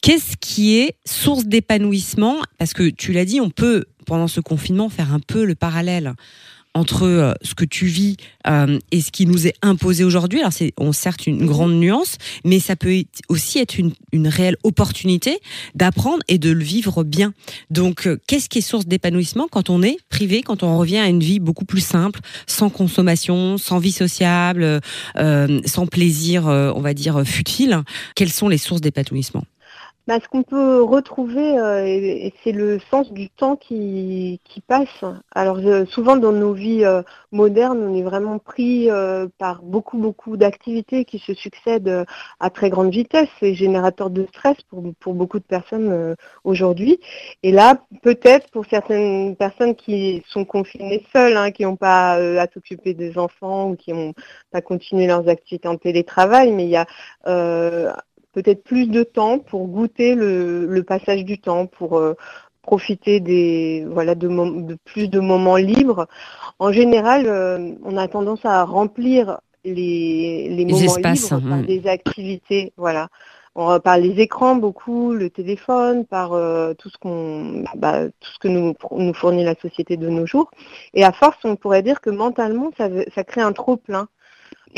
qu'est-ce 0.00 0.36
qui 0.40 0.78
est 0.78 0.96
source 1.04 1.44
d'épanouissement, 1.44 2.36
parce 2.58 2.72
que 2.72 2.88
tu 2.88 3.12
l'as 3.12 3.24
dit, 3.24 3.40
on 3.40 3.50
peut 3.50 3.84
pendant 4.06 4.28
ce 4.28 4.40
confinement 4.40 4.88
faire 4.88 5.12
un 5.12 5.20
peu 5.20 5.44
le 5.44 5.54
parallèle 5.54 6.14
entre 6.74 7.04
euh, 7.04 7.32
ce 7.42 7.54
que 7.54 7.64
tu 7.64 7.86
vis 7.86 8.16
euh, 8.46 8.78
et 8.90 9.00
ce 9.00 9.10
qui 9.10 9.26
nous 9.26 9.46
est 9.46 9.54
imposé 9.62 10.04
aujourd'hui. 10.04 10.40
Alors 10.40 10.52
c'est, 10.52 10.72
on 10.78 10.92
certes 10.92 11.26
une 11.26 11.46
grande 11.46 11.74
nuance, 11.74 12.16
mais 12.44 12.60
ça 12.60 12.76
peut 12.76 13.02
aussi 13.28 13.58
être 13.58 13.78
une, 13.78 13.92
une 14.12 14.28
réelle 14.28 14.56
opportunité 14.62 15.38
d'apprendre 15.74 16.22
et 16.28 16.38
de 16.38 16.50
le 16.50 16.64
vivre 16.64 17.04
bien. 17.04 17.34
Donc, 17.70 18.06
euh, 18.06 18.18
qu'est-ce 18.26 18.48
qui 18.48 18.58
est 18.58 18.62
source 18.62 18.86
d'épanouissement 18.86 19.48
quand 19.50 19.70
on 19.70 19.82
est 19.82 19.96
privé, 20.08 20.42
quand 20.42 20.62
on 20.62 20.78
revient 20.78 20.98
à 20.98 21.08
une 21.08 21.22
vie 21.22 21.40
beaucoup 21.40 21.64
plus 21.64 21.84
simple, 21.84 22.20
sans 22.46 22.70
consommation, 22.70 23.58
sans 23.58 23.78
vie 23.78 23.92
sociable, 23.92 24.80
euh, 25.18 25.60
sans 25.66 25.86
plaisir, 25.86 26.44
on 26.46 26.80
va 26.80 26.94
dire 26.94 27.22
futile? 27.24 27.82
Quelles 28.14 28.32
sont 28.32 28.48
les 28.48 28.58
sources 28.58 28.80
d'épanouissement? 28.80 29.44
Bah, 30.08 30.18
ce 30.20 30.26
qu'on 30.28 30.42
peut 30.42 30.82
retrouver, 30.82 31.58
euh, 31.58 32.28
c'est 32.42 32.50
le 32.50 32.80
sens 32.90 33.12
du 33.12 33.30
temps 33.30 33.54
qui, 33.54 34.40
passe. 34.66 35.04
Alors 35.34 35.58
souvent 35.88 36.16
dans 36.16 36.32
nos 36.32 36.52
vies 36.52 36.84
euh, 36.84 37.02
modernes, 37.30 37.82
on 37.82 37.94
est 37.94 38.02
vraiment 38.02 38.38
pris 38.38 38.90
euh, 38.90 39.28
par 39.38 39.62
beaucoup 39.62 39.98
beaucoup 39.98 40.36
d'activités 40.36 41.04
qui 41.04 41.18
se 41.18 41.34
succèdent 41.34 42.04
à 42.40 42.50
très 42.50 42.68
grande 42.70 42.90
vitesse. 42.90 43.28
C'est 43.40 43.54
générateur 43.54 44.10
de 44.10 44.26
stress 44.26 44.56
pour, 44.68 44.82
pour 45.00 45.14
beaucoup 45.14 45.38
de 45.38 45.44
personnes 45.44 46.16
aujourd'hui. 46.44 47.00
Et 47.42 47.52
là, 47.52 47.80
peut-être 48.02 48.50
pour 48.50 48.66
certaines 48.66 49.36
personnes 49.36 49.74
qui 49.74 50.22
sont 50.28 50.44
confinées 50.44 51.04
seules, 51.12 51.36
hein, 51.36 51.50
qui 51.52 51.62
n'ont 51.62 51.76
pas 51.76 52.14
à 52.14 52.46
s'occuper 52.52 52.94
des 52.94 53.18
enfants 53.18 53.70
ou 53.70 53.76
qui 53.76 53.92
n'ont 53.92 54.14
pas 54.50 54.62
continué 54.62 55.06
leurs 55.06 55.28
activités 55.28 55.68
en 55.68 55.76
télétravail, 55.76 56.52
mais 56.52 56.64
il 56.64 56.70
y 56.70 56.76
a 56.76 56.86
peut-être 58.32 58.64
plus 58.64 58.86
de 58.86 59.02
temps 59.02 59.38
pour 59.38 59.68
goûter 59.68 60.14
le, 60.14 60.82
passage 60.86 61.24
du 61.24 61.38
temps, 61.38 61.66
pour 61.66 61.98
euh, 61.98 62.14
profiter 62.62 63.20
des 63.20 63.86
voilà 63.88 64.14
de, 64.14 64.76
plus 64.84 65.08
de 65.08 65.20
moments 65.20 65.56
libres. 65.56 66.06
En 66.58 66.72
général, 66.72 67.26
euh, 67.26 67.72
on 67.84 67.96
a 67.96 68.08
tendance 68.08 68.44
à 68.44 68.64
remplir 68.64 69.40
les, 69.64 70.48
les, 70.50 70.64
moments 70.64 70.78
espaces, 70.78 71.30
libres 71.30 71.48
par 71.48 71.58
hmm. 71.58 71.66
des 71.66 71.86
activités, 71.86 72.72
voilà. 72.76 73.08
On, 73.54 73.78
par 73.80 73.98
les 73.98 74.18
écrans 74.18 74.56
beaucoup, 74.56 75.12
le 75.12 75.28
téléphone, 75.28 76.06
par 76.06 76.32
euh, 76.32 76.72
tout 76.72 76.88
ce 76.88 76.96
qu'on, 76.96 77.64
bah, 77.76 78.08
tout 78.08 78.30
ce 78.32 78.38
que 78.38 78.48
nous, 78.48 78.74
nous 78.92 79.12
fournit 79.12 79.44
la 79.44 79.54
société 79.56 79.98
de 79.98 80.08
nos 80.08 80.24
jours. 80.24 80.50
Et 80.94 81.04
à 81.04 81.12
force, 81.12 81.36
on 81.44 81.56
pourrait 81.56 81.82
dire 81.82 82.00
que 82.00 82.08
mentalement, 82.08 82.70
ça, 82.78 82.88
ça 83.14 83.24
crée 83.24 83.42
un 83.42 83.52
trop 83.52 83.76
plein 83.76 84.08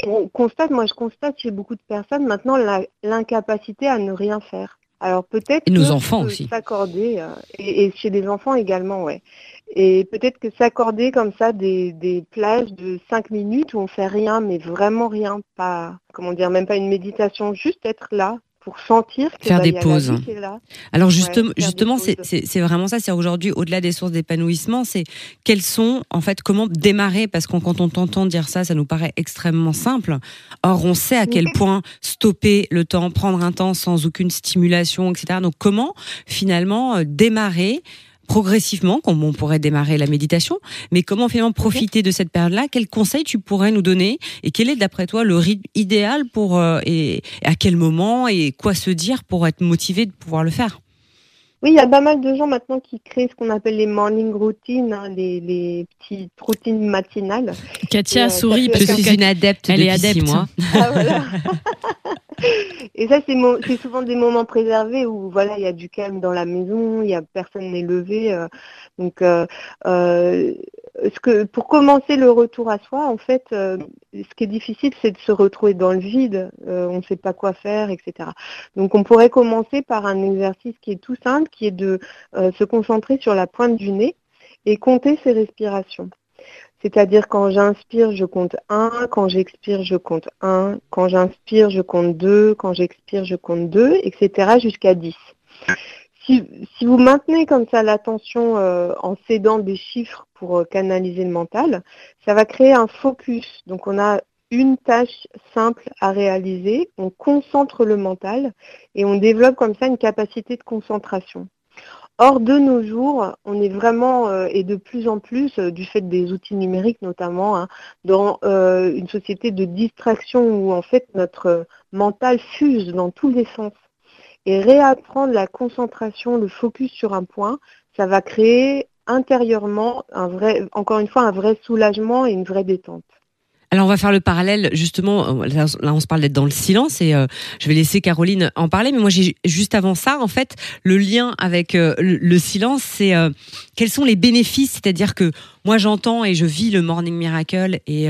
on 0.07 0.29
constate, 0.29 0.71
moi 0.71 0.87
je 0.87 0.95
constate 0.95 1.39
chez 1.39 1.51
beaucoup 1.51 1.75
de 1.75 1.83
personnes 1.87 2.27
maintenant 2.27 2.57
l'incapacité 3.03 3.87
à 3.87 3.99
ne 3.99 4.13
rien 4.13 4.41
faire. 4.41 4.79
Alors 5.01 5.25
peut-être 5.25 5.69
nos 5.71 5.91
enfants 5.91 6.23
aussi 6.23 6.49
s'accorder 6.49 7.19
euh, 7.19 7.29
et, 7.59 7.93
chez 7.95 8.11
les 8.11 8.27
enfants 8.27 8.55
également, 8.55 9.05
ouais. 9.05 9.23
Et 9.77 10.05
peut-être 10.11 10.39
que 10.39 10.49
s'accorder 10.57 11.11
comme 11.11 11.33
ça 11.39 11.53
des, 11.53 11.93
des 11.93 12.25
plages 12.31 12.73
de 12.73 12.99
5 13.11 13.31
minutes 13.31 13.75
où 13.75 13.81
on 13.81 13.87
fait 13.87 14.07
rien, 14.07 14.41
mais 14.41 14.59
vraiment 14.59 15.09
rien, 15.09 15.41
pas 15.57 15.99
comment 16.13 16.33
dire, 16.33 16.49
même 16.49 16.67
pas 16.67 16.77
une 16.77 16.89
méditation, 16.89 17.55
juste 17.55 17.85
être 17.85 18.09
là, 18.13 18.39
pour 18.65 18.79
sentir 18.81 19.31
que 19.39 19.47
faire 19.47 19.59
bah, 19.59 19.65
des 19.65 19.73
pauses. 19.75 20.13
Alors 20.93 21.11
justement, 21.11 21.53
justement, 21.57 21.99
c'est 21.99 22.61
vraiment 22.61 22.89
ça. 22.89 22.99
C'est 22.99 23.13
aujourd'hui, 23.13 23.53
au-delà 23.53 23.81
des 23.81 23.93
sources 23.93 24.13
d'épanouissement, 24.13 24.85
c'est 24.85 25.05
quelles 25.45 25.63
sont 25.63 26.03
en 26.11 26.23
fait 26.23 26.43
comment 26.43 26.67
démarrer? 26.67 27.29
Parce 27.29 27.47
que 27.47 27.57
quand 27.59 27.81
on 27.81 27.89
t'entend 27.89 28.25
dire 28.27 28.49
ça, 28.49 28.65
ça 28.65 28.75
nous 28.75 28.87
paraît 28.87 29.13
extrêmement 29.17 29.75
simple. 29.75 30.17
Or, 30.63 30.85
on 30.85 30.95
sait 30.95 31.19
à 31.19 31.27
quel 31.27 31.53
point 31.53 31.83
stopper 32.01 32.67
le 32.71 32.85
temps, 32.85 33.11
prendre 33.11 33.45
un 33.45 33.53
temps 33.53 33.75
sans 33.75 34.07
aucune 34.07 34.31
stimulation, 34.31 35.11
etc. 35.11 35.41
Donc, 35.43 35.55
comment 35.59 35.95
finalement 36.27 36.97
euh, 36.97 37.05
démarrer 37.07 37.83
progressivement, 38.27 39.01
comme 39.01 39.23
on 39.23 39.33
pourrait 39.33 39.59
démarrer 39.59 39.99
la 39.99 40.07
méditation, 40.07 40.59
mais 40.93 41.03
comment 41.03 41.29
finalement 41.29 41.53
profiter 41.53 42.03
de 42.03 42.11
cette 42.11 42.31
période-là? 42.31 42.67
Quels 42.71 42.89
conseils 42.89 43.25
tu 43.25 43.39
pourrais 43.39 43.71
nous 43.71 43.83
donner? 43.83 44.19
Et 44.43 44.51
quel 44.51 44.69
est 44.69 44.77
d'après 44.77 45.07
toi 45.07 45.25
le 45.25 45.37
rythme 45.37 45.65
idéal 45.75 46.25
pour 46.29 46.59
euh, 46.59 46.81
et 46.87 47.23
à 47.45 47.55
quel 47.55 47.77
moment 47.77 48.29
et 48.29 48.53
quoi 48.53 48.75
se 48.75 48.91
dire 48.91 49.25
pour 49.25 49.47
être 49.47 49.61
motivé 49.61 50.07
de 50.07 50.13
pouvoir 50.13 50.45
le 50.45 50.51
faire? 50.51 50.81
Oui, 51.65 51.71
il 51.71 51.77
y 51.77 51.79
a 51.79 51.87
pas 51.87 52.03
mal 52.03 52.21
de 52.21 52.35
gens 52.35 52.47
maintenant 52.47 52.79
qui 52.79 53.01
créent 53.01 53.27
ce 53.31 53.35
qu'on 53.35 53.49
appelle 53.49 53.79
les 53.79 53.87
morning 53.87 54.35
routines, 54.35 54.93
hein, 54.93 55.09
les, 55.09 55.87
petites 55.99 56.31
routines 56.39 56.87
matinales. 56.87 57.55
Katia 57.91 58.27
euh, 58.27 58.29
sourit 58.29 58.69
parce 58.69 58.85
que 58.85 58.97
je 58.99 59.01
suis 59.01 59.15
une 59.15 59.23
adepte 59.23 59.71
elle 59.71 59.81
est 59.81 59.89
adepte. 59.89 60.27
moi. 60.27 60.47
Ah, 60.75 60.91
voilà. 60.93 61.25
Et 62.95 63.09
ça, 63.09 63.21
c'est 63.27 63.77
souvent 63.77 64.03
des 64.03 64.17
moments 64.17 64.45
préservés 64.45 65.07
où 65.07 65.31
voilà, 65.31 65.59
il 65.59 65.65
y 65.65 65.67
a 65.67 65.73
du 65.73 65.89
calme 65.89 66.21
dans 66.21 66.33
la 66.33 66.45
maison, 66.45 67.03
il 67.03 67.15
a 67.15 67.23
personne 67.23 67.71
n'est 67.71 67.83
levé. 67.83 68.33
Euh, 68.33 68.49
donc, 68.99 69.23
euh, 69.23 69.47
euh, 69.87 70.55
pour 71.53 71.67
commencer 71.67 72.17
le 72.17 72.31
retour 72.31 72.71
à 72.71 72.79
soi, 72.79 73.07
en 73.07 73.17
fait, 73.17 73.45
ce 73.51 74.35
qui 74.37 74.45
est 74.45 74.49
difficile, 74.49 74.93
c'est 75.03 75.11
de 75.11 75.19
se 75.19 75.33
retrouver 75.33 75.75
dans 75.75 75.93
le 75.93 75.99
vide. 75.99 76.51
on 76.67 76.99
ne 76.99 77.03
sait 77.03 77.17
pas 77.17 77.33
quoi 77.33 77.53
faire, 77.53 77.91
etc. 77.91 78.31
Donc, 78.77 78.95
on 78.95 79.03
pourrait 79.03 79.31
commencer 79.31 79.83
par 79.83 80.07
un 80.07 80.23
exercice 80.23 80.77
qui 80.81 80.93
est 80.93 81.03
tout 81.03 81.17
simple, 81.23 81.49
qui 81.51 81.67
est 81.67 81.73
de 81.73 81.99
se 82.33 82.65
concentrer 82.65 83.19
sur 83.19 83.35
la 83.35 83.47
pointe 83.47 83.77
du 83.77 83.91
nez 83.91 84.17
et 84.67 84.77
compter 84.77 85.19
ses 85.25 85.33
respirations. 85.33 86.11
C'est-à-dire 86.85 87.29
quand 87.29 87.51
j'inspire, 87.51 88.13
je 88.13 88.27
compte 88.27 88.57
1, 88.69 89.09
quand 89.11 89.29
j'expire, 89.29 89.83
je 89.85 89.97
compte 89.97 90.29
1, 90.43 90.81
quand 90.91 91.09
j'inspire, 91.09 91.71
je 91.71 91.81
compte 91.81 92.19
2, 92.19 92.55
quand 92.55 92.75
j'expire, 92.75 93.25
je 93.25 93.37
compte 93.37 93.71
2, 93.71 94.01
etc. 94.03 94.59
jusqu'à 94.61 94.95
10. 94.95 95.15
Si, 96.27 96.47
vous 96.83 96.99
maintenez 96.99 97.47
comme 97.47 97.67
ça 97.71 97.83
l'attention 97.83 98.59
euh, 98.59 98.93
en 99.03 99.17
cédant 99.27 99.59
des 99.59 99.77
chiffres 99.77 100.27
pour 100.35 100.59
euh, 100.59 100.65
canaliser 100.65 101.25
le 101.25 101.31
mental, 101.31 101.83
ça 102.27 102.35
va 102.35 102.45
créer 102.45 102.75
un 102.75 102.87
focus. 102.87 103.63
Donc 103.67 103.87
on 103.87 103.99
a 103.99 104.21
une 104.51 104.77
tâche 104.77 105.27
simple 105.55 105.89
à 106.03 106.13
réaliser, 106.13 106.91
on 106.99 107.09
concentre 107.09 107.87
le 107.87 107.97
mental 107.97 108.53
et 108.95 109.07
on 109.07 109.15
développe 109.15 109.57
comme 109.57 109.75
ça 109.75 109.87
une 109.87 109.99
capacité 109.99 110.59
de 110.59 110.63
concentration. 110.63 111.49
Or, 112.19 112.39
de 112.39 112.59
nos 112.59 112.81
jours, 112.85 113.35
on 113.45 113.61
est 113.61 113.69
vraiment, 113.69 114.29
euh, 114.29 114.47
et 114.51 114.63
de 114.63 114.77
plus 114.77 115.09
en 115.09 115.19
plus, 115.19 115.59
euh, 115.59 115.73
du 115.73 115.85
fait 115.85 116.01
des 116.01 116.33
outils 116.33 116.55
numériques 116.55 117.03
notamment, 117.03 117.57
hein, 117.57 117.67
dans 118.05 118.39
euh, 118.45 118.95
une 118.95 119.09
société 119.09 119.51
de 119.51 119.65
distraction 119.65 120.43
où 120.47 120.73
en 120.73 120.83
fait 120.83 121.09
notre 121.15 121.67
mental 121.91 122.39
fuse 122.39 122.93
dans 122.93 123.11
tous 123.11 123.31
les 123.31 123.47
sens. 123.57 123.73
Et 124.47 124.61
réapprendre 124.61 125.33
la 125.33 125.49
concentration, 125.49 126.37
le 126.37 126.49
focus 126.49 126.93
sur 126.93 127.15
un 127.15 127.25
point, 127.25 127.59
ça 127.97 128.07
va 128.07 128.23
créer 128.23 128.89
intérieurement 129.07 130.05
encore 130.73 131.01
une 131.01 131.09
fois, 131.09 131.23
un 131.23 131.33
vrai 131.33 131.59
soulagement 131.63 132.27
et 132.27 132.33
une 132.33 132.45
vraie 132.45 132.65
détente. 132.65 133.05
Alors 133.75 133.87
on 133.87 133.89
va 133.89 133.97
faire 133.97 134.13
le 134.13 134.21
parallèle 134.21 134.71
justement. 134.73 135.43
Euh, 135.43 135.47
là, 135.47 135.67
on 135.93 135.99
se 135.99 136.07
parle 136.07 136.21
d'être 136.21 136.33
dans 136.33 136.45
le 136.45 136.53
silence 136.53 137.01
et 137.01 137.13
euh, 137.13 137.27
je 137.59 137.67
vais 137.67 137.75
laisser 137.75 138.01
Caroline 138.01 138.53
en 138.55 138.69
parler. 138.69 138.93
Mais 138.93 139.01
moi, 139.01 139.11
j'ai 139.11 139.35
juste 139.45 139.75
avant 139.75 139.97
ça, 139.97 140.21
en 140.21 140.29
fait, 140.29 140.55
le 140.85 140.97
lien 140.97 141.35
avec 141.39 141.75
euh, 141.75 141.97
le, 141.99 142.39
silence, 142.39 142.85
c'est 142.85 143.15
quels 143.75 143.91
sont 143.91 144.05
les 144.05 144.15
bénéfices? 144.15 144.75
C'est-à-dire 144.75 145.17
que 145.17 145.33
moi, 145.65 145.77
j'entends 145.77 146.25
et 146.25 146.37
je 146.37 146.47
vis 146.47 146.71
le 146.71 146.83
Morning 146.83 147.15
Miracle 147.15 147.81
et 147.89 148.07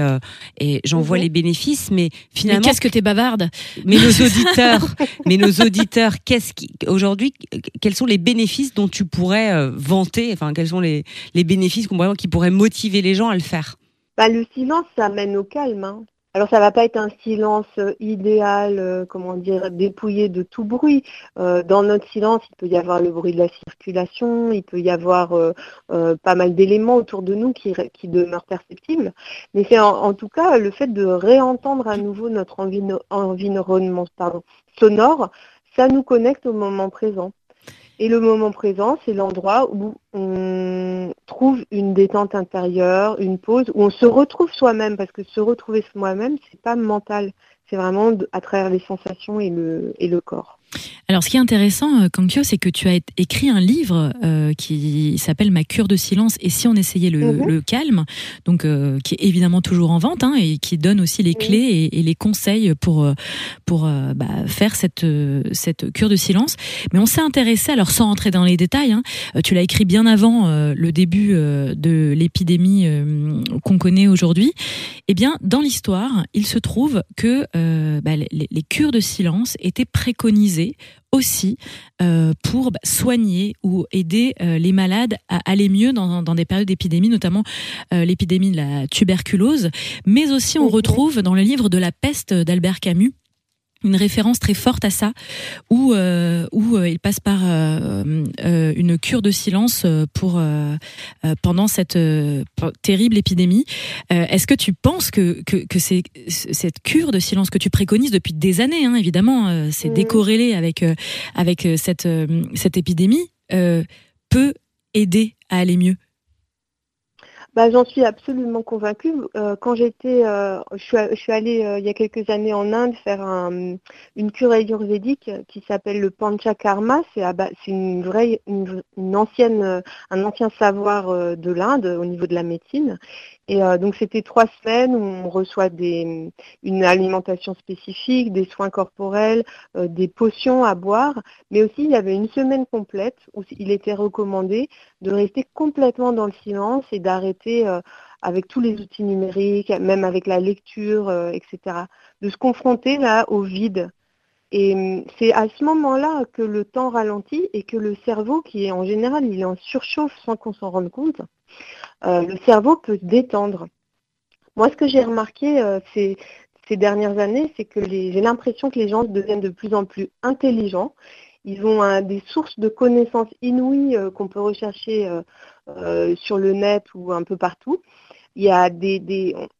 et 0.61 0.80
j'en 0.85 1.00
vois 1.00 1.16
mhm. 1.16 1.23
les 1.23 1.28
bénéfices, 1.30 1.90
mais 1.90 2.11
finalement, 2.35 2.61
qu'est-ce 2.61 2.80
que 2.80 2.88
t'es 2.88 3.00
bavarde? 3.00 3.49
Mais 3.87 3.97
nos 3.97 4.11
auditeurs, 4.26 4.87
mais 5.25 5.38
nos 5.38 5.52
auditeurs, 5.64 6.14
qu'est-ce 6.25 6.52
qui 6.52 6.71
aujourd'hui, 6.87 7.33
quels 7.80 7.94
sont 7.94 8.06
les 8.06 8.18
bénéfices 8.18 8.75
dont 8.75 8.88
tu 8.88 9.06
pourrais 9.06 9.71
vanter? 9.71 10.30
Enfin, 10.35 10.52
quels 10.52 10.68
sont 10.68 10.80
les 10.80 11.04
les 11.33 11.44
bénéfices 11.44 11.88
qui 12.18 12.28
pourraient 12.28 12.50
motiver 12.50 13.00
les 13.00 13.14
gens 13.14 13.30
à 13.30 13.35
le 13.35 13.40
faire? 13.40 13.76
Le 14.18 14.44
silence, 14.54 14.87
ça 14.97 15.09
mène 15.09 15.37
au 15.37 15.44
calme. 15.44 15.85
Hein. 15.85 16.04
Alors 16.37 16.49
ça 16.49 16.59
va 16.59 16.73
pas 16.73 16.85
être 16.85 16.97
un 16.97 17.11
silence 17.23 17.66
euh, 17.78 17.94
idéal, 18.00 18.80
euh, 18.80 19.04
comment 19.06 19.35
dire, 19.35 19.71
dépouillé 19.71 20.28
de 20.28 20.42
tout 20.42 20.64
bruit. 20.64 21.04
Euh, 21.38 21.62
dans 21.62 21.85
notre 21.85 22.09
silence, 22.11 22.42
il 22.50 22.56
peut 22.56 22.66
y 22.66 22.76
avoir 22.76 23.00
le 23.00 23.12
bruit 23.12 23.33
de 23.33 23.38
la 23.38 23.47
circulation, 23.49 24.50
il 24.50 24.64
peut 24.64 24.80
y 24.80 24.90
avoir 24.90 25.33
pas 25.88 26.35
mal 26.35 26.56
d'éléments 26.56 26.97
autour 26.97 27.23
de 27.23 27.37
nous 27.37 27.52
qui, 27.52 27.73
qui 27.92 28.09
demeurent 28.09 28.47
perceptibles. 28.47 29.12
Mais 29.54 29.64
c'est 29.68 29.78
en, 29.78 30.12
tout 30.14 30.28
cas 30.28 30.59
le 30.59 30.73
fait 30.73 30.92
de 30.92 31.04
réentendre 31.04 31.87
à 31.87 31.97
nouveau 31.97 32.28
notre 32.30 32.59
environnement 33.11 34.06
sonore, 34.80 35.30
ça 35.76 35.87
nous 35.87 36.02
connecte 36.02 36.47
au 36.47 36.52
moment 36.52 36.90
présent. 36.90 37.33
Et 38.00 38.09
le 38.09 38.18
moment 38.18 38.50
présent, 38.50 38.99
c'est 39.04 39.12
l'endroit 39.12 39.68
où 39.73 39.94
on 40.12 40.73
trouve 41.26 41.64
une 41.70 41.94
détente 41.94 42.34
intérieure, 42.34 43.20
une 43.20 43.38
pause, 43.38 43.70
où 43.74 43.84
on 43.84 43.90
se 43.90 44.06
retrouve 44.06 44.50
soi-même, 44.52 44.96
parce 44.96 45.12
que 45.12 45.22
se 45.24 45.40
retrouver 45.40 45.84
soi-même, 45.92 46.36
c'est 46.50 46.60
pas 46.60 46.76
mental, 46.76 47.32
c'est 47.68 47.76
vraiment 47.76 48.12
à 48.33 48.40
travers 48.40 48.71
les 48.71 48.80
sensations 48.80 49.40
et 49.40 49.50
le, 49.50 49.94
et 49.99 50.09
le 50.09 50.21
corps. 50.21 50.59
Alors, 51.09 51.23
ce 51.23 51.28
qui 51.28 51.37
est 51.37 51.40
intéressant, 51.40 52.02
euh, 52.02 52.09
Kankyo, 52.09 52.42
c'est 52.42 52.56
que 52.56 52.68
tu 52.68 52.88
as 52.88 52.99
écrit 53.16 53.50
un 53.50 53.61
livre 53.61 54.12
euh, 54.25 54.52
qui 54.54 55.18
s'appelle 55.18 55.50
Ma 55.50 55.64
cure 55.64 55.87
de 55.87 55.97
silence 55.97 56.37
et 56.40 56.50
si 56.50 56.66
on 56.66 56.75
essayait 56.75 57.11
le, 57.11 57.33
mhm. 57.33 57.62
calme, 57.62 58.04
donc 58.44 58.64
euh, 58.64 58.99
qui 59.04 59.14
est 59.14 59.25
évidemment 59.25 59.61
toujours 59.61 59.90
en 59.90 59.99
vente 59.99 60.25
hein, 60.25 60.35
et 60.38 60.59
qui 60.59 60.78
donne 60.78 61.00
aussi 61.00 61.23
les 61.23 61.35
clés 61.35 61.90
et, 61.92 62.02
les 62.04 62.14
conseils 62.14 62.75
pour 62.75 63.11
pour 63.64 63.88
bah, 64.14 64.26
faire 64.47 64.76
cette 64.76 65.06
cette 65.52 65.90
cure 65.92 66.11
de 66.11 66.16
silence. 66.16 66.56
Mais 66.92 66.99
on 66.99 67.06
s'est 67.06 67.23
intéressé, 67.23 67.73
alors 67.73 67.90
sans 67.90 68.06
rentrer 68.06 68.30
dans 68.30 68.44
les 68.44 68.59
détails, 68.59 68.92
hein, 68.92 69.02
tu 69.42 69.54
l'as 69.54 69.62
écrit 69.62 69.87
bien 69.87 70.04
avant 70.04 70.49
le 70.49 70.92
début 70.92 71.28
de 71.33 72.14
l'épidémie 72.14 72.87
qu'on 73.62 73.78
connaît 73.78 74.06
aujourd'hui. 74.06 74.52
Eh 75.09 75.14
bien, 75.14 75.37
dans 75.40 75.61
l'histoire, 75.61 76.25
il 76.35 76.47
se 76.47 76.59
trouve 76.59 77.02
que 77.16 77.47
bah, 77.54 78.16
les, 78.16 78.28
les 78.30 78.62
cures 78.62 78.90
de 78.90 79.00
silence 79.00 79.56
étaient 79.61 79.84
préconisées 79.84 80.76
aussi 81.14 81.56
euh, 82.02 82.32
pour 82.42 82.73
bah, 82.73 82.80
soigner 82.84 83.54
ou 83.62 83.87
aider 83.92 84.34
euh, 84.42 84.58
les 84.58 84.73
malades 84.73 85.14
à 85.28 85.38
aller 85.44 85.68
mieux 85.68 85.92
dans, 85.92 86.23
des 86.34 86.44
périodes 86.44 86.66
d'épidémie, 86.66 87.08
notamment 87.08 87.44
euh, 87.92 88.04
l'épidémie 88.04 88.50
de 88.50 88.56
la 88.56 88.88
tuberculose. 88.88 89.70
Mais 90.06 90.32
aussi, 90.32 90.58
on 90.58 90.68
retrouve 90.68 91.23
dans 91.23 91.34
le 91.34 91.42
livre 91.42 91.68
de 91.68 91.78
la 91.78 91.92
peste 91.92 92.34
d'Albert 92.34 92.80
Camus 92.80 93.14
une 93.84 93.96
référence 93.96 94.38
très 94.40 94.54
forte 94.54 94.84
à 94.84 94.90
ça, 94.90 95.12
où 95.70 95.92
euh, 95.92 96.46
où 96.52 96.76
euh, 96.76 96.88
il 96.88 96.98
passe 96.98 97.20
par 97.20 97.40
euh, 97.44 98.24
une 98.76 98.98
cure 98.98 99.22
de 99.22 99.30
silence 99.30 99.86
pour 100.12 100.40
pendant 101.42 101.68
cette 101.68 101.98
terrible 102.82 103.16
épidémie. 103.16 103.64
Est-ce 104.10 104.46
que 104.46 104.54
tu 104.54 104.72
penses 104.72 105.10
que 105.10 105.42
que, 105.44 105.66
que 105.66 105.78
c'est 105.78 106.02
cette 106.28 106.82
cure 106.82 107.12
de 107.12 107.18
silence 107.18 107.50
que 107.50 107.58
tu 107.58 107.70
préconises 107.70 108.10
depuis 108.10 108.32
des 108.32 108.60
années, 108.60 108.86
hein, 108.86 108.94
évidemment, 108.94 109.70
c'est 109.70 109.90
décorrélé 109.90 110.54
avec 110.54 110.84
avec 111.34 111.68
cette 111.76 112.08
cette 112.54 112.76
épidémie, 112.76 113.30
peut 113.48 114.54
aider 114.94 115.36
à 115.50 115.58
aller 115.58 115.76
mieux? 115.76 115.96
Bah, 117.54 117.70
J'en 117.70 117.84
suis 117.84 118.04
absolument 118.04 118.62
convaincue. 118.62 119.14
Euh, 119.37 119.56
quand 119.56 119.75
j'étais, 119.75 120.25
euh, 120.25 120.61
je, 120.73 121.14
suis, 121.14 121.32
allée 121.32 121.64
euh, 121.64 121.78
il 121.78 121.84
y 121.84 121.88
a 121.88 121.94
quelques 121.94 122.28
années 122.30 122.52
en 122.52 122.73
Inde 122.73 122.94
faire 123.04 123.20
un, 123.23 123.76
une 124.16 124.32
cure 124.32 124.52
ayurvédique 124.52 125.30
qui 125.49 125.64
s'appelle 125.66 126.00
le 126.00 126.11
panchakarma. 126.11 127.02
C'est 127.14 127.23
une 127.66 128.02
vraie, 128.02 128.40
une, 128.46 128.82
ancienne, 129.14 129.82
un 130.11 130.25
ancien 130.25 130.50
savoir 130.58 131.37
de 131.37 131.50
l'Inde 131.52 131.87
au 131.87 132.04
niveau 132.04 132.26
de 132.26 132.34
la 132.34 132.42
médecine. 132.42 132.99
Et 133.48 133.62
euh, 133.62 133.76
donc 133.76 133.94
c'était 133.96 134.22
trois 134.22 134.46
semaines 134.62 134.96
où 134.96 135.00
on 135.02 135.28
reçoit 135.28 135.68
une 135.68 136.84
alimentation 136.84 137.54
spécifique, 137.54 138.32
des 138.32 138.46
soins 138.46 138.70
corporels, 138.70 139.44
euh, 139.76 139.86
des 139.86 140.08
potions 140.08 140.64
à 140.64 140.74
boire, 140.74 141.22
mais 141.50 141.62
aussi 141.62 141.84
il 141.84 141.90
y 141.90 141.96
avait 141.96 142.14
une 142.14 142.28
semaine 142.30 142.64
complète 142.66 143.18
où 143.34 143.44
il 143.50 143.70
était 143.70 143.92
recommandé 143.92 144.68
de 145.02 145.10
rester 145.10 145.46
complètement 145.52 146.12
dans 146.12 146.26
le 146.26 146.32
silence 146.42 146.84
et 146.90 147.00
d'arrêter 147.00 147.68
euh, 147.68 147.80
avec 148.22 148.48
tous 148.48 148.60
les 148.60 148.80
outils 148.80 149.04
numériques, 149.04 149.70
même 149.70 150.04
avec 150.04 150.26
la 150.26 150.40
lecture, 150.40 151.12
etc., 151.32 151.84
de 152.22 152.30
se 152.30 152.38
confronter 152.38 152.96
là 152.96 153.26
au 153.28 153.42
vide. 153.42 153.90
Et 154.50 155.04
c'est 155.18 155.32
à 155.32 155.48
ce 155.48 155.64
moment-là 155.64 156.24
que 156.32 156.40
le 156.40 156.64
temps 156.64 156.88
ralentit 156.88 157.50
et 157.52 157.64
que 157.64 157.76
le 157.76 157.96
cerveau, 158.04 158.40
qui 158.40 158.64
est 158.64 158.70
en 158.70 158.84
général, 158.84 159.26
il 159.26 159.40
est 159.40 159.44
en 159.44 159.56
surchauffe 159.56 160.16
sans 160.24 160.36
qu'on 160.36 160.52
s'en 160.52 160.70
rende 160.70 160.90
compte, 160.90 161.20
euh, 162.04 162.23
le 162.23 162.37
cerveau 162.44 162.76
peut 162.76 162.99
se 162.99 163.04
détendre. 163.04 163.66
Moi, 164.56 164.70
ce 164.70 164.76
que 164.76 164.87
j'ai 164.87 165.02
remarqué 165.02 165.61
euh, 165.61 165.80
ces, 165.94 166.16
dernières 166.70 167.18
années, 167.18 167.52
c'est 167.56 167.64
que 167.64 167.84
j'ai 167.88 168.20
l'impression 168.20 168.70
que 168.70 168.78
les 168.78 168.88
gens 168.88 169.04
deviennent 169.04 169.40
de 169.40 169.49
plus 169.50 169.75
en 169.75 169.84
plus 169.84 170.11
intelligents. 170.23 170.94
Ils 171.44 171.64
ont 171.66 172.00
des 172.00 172.23
sources 172.26 172.58
de 172.58 172.68
connaissances 172.68 173.28
inouïes 173.42 173.96
euh, 173.96 174.11
qu'on 174.11 174.28
peut 174.28 174.40
rechercher 174.40 175.08
sur 176.16 176.38
le 176.38 176.52
net 176.52 176.84
ou 176.94 177.12
un 177.12 177.23
peu 177.23 177.37
partout. 177.37 177.82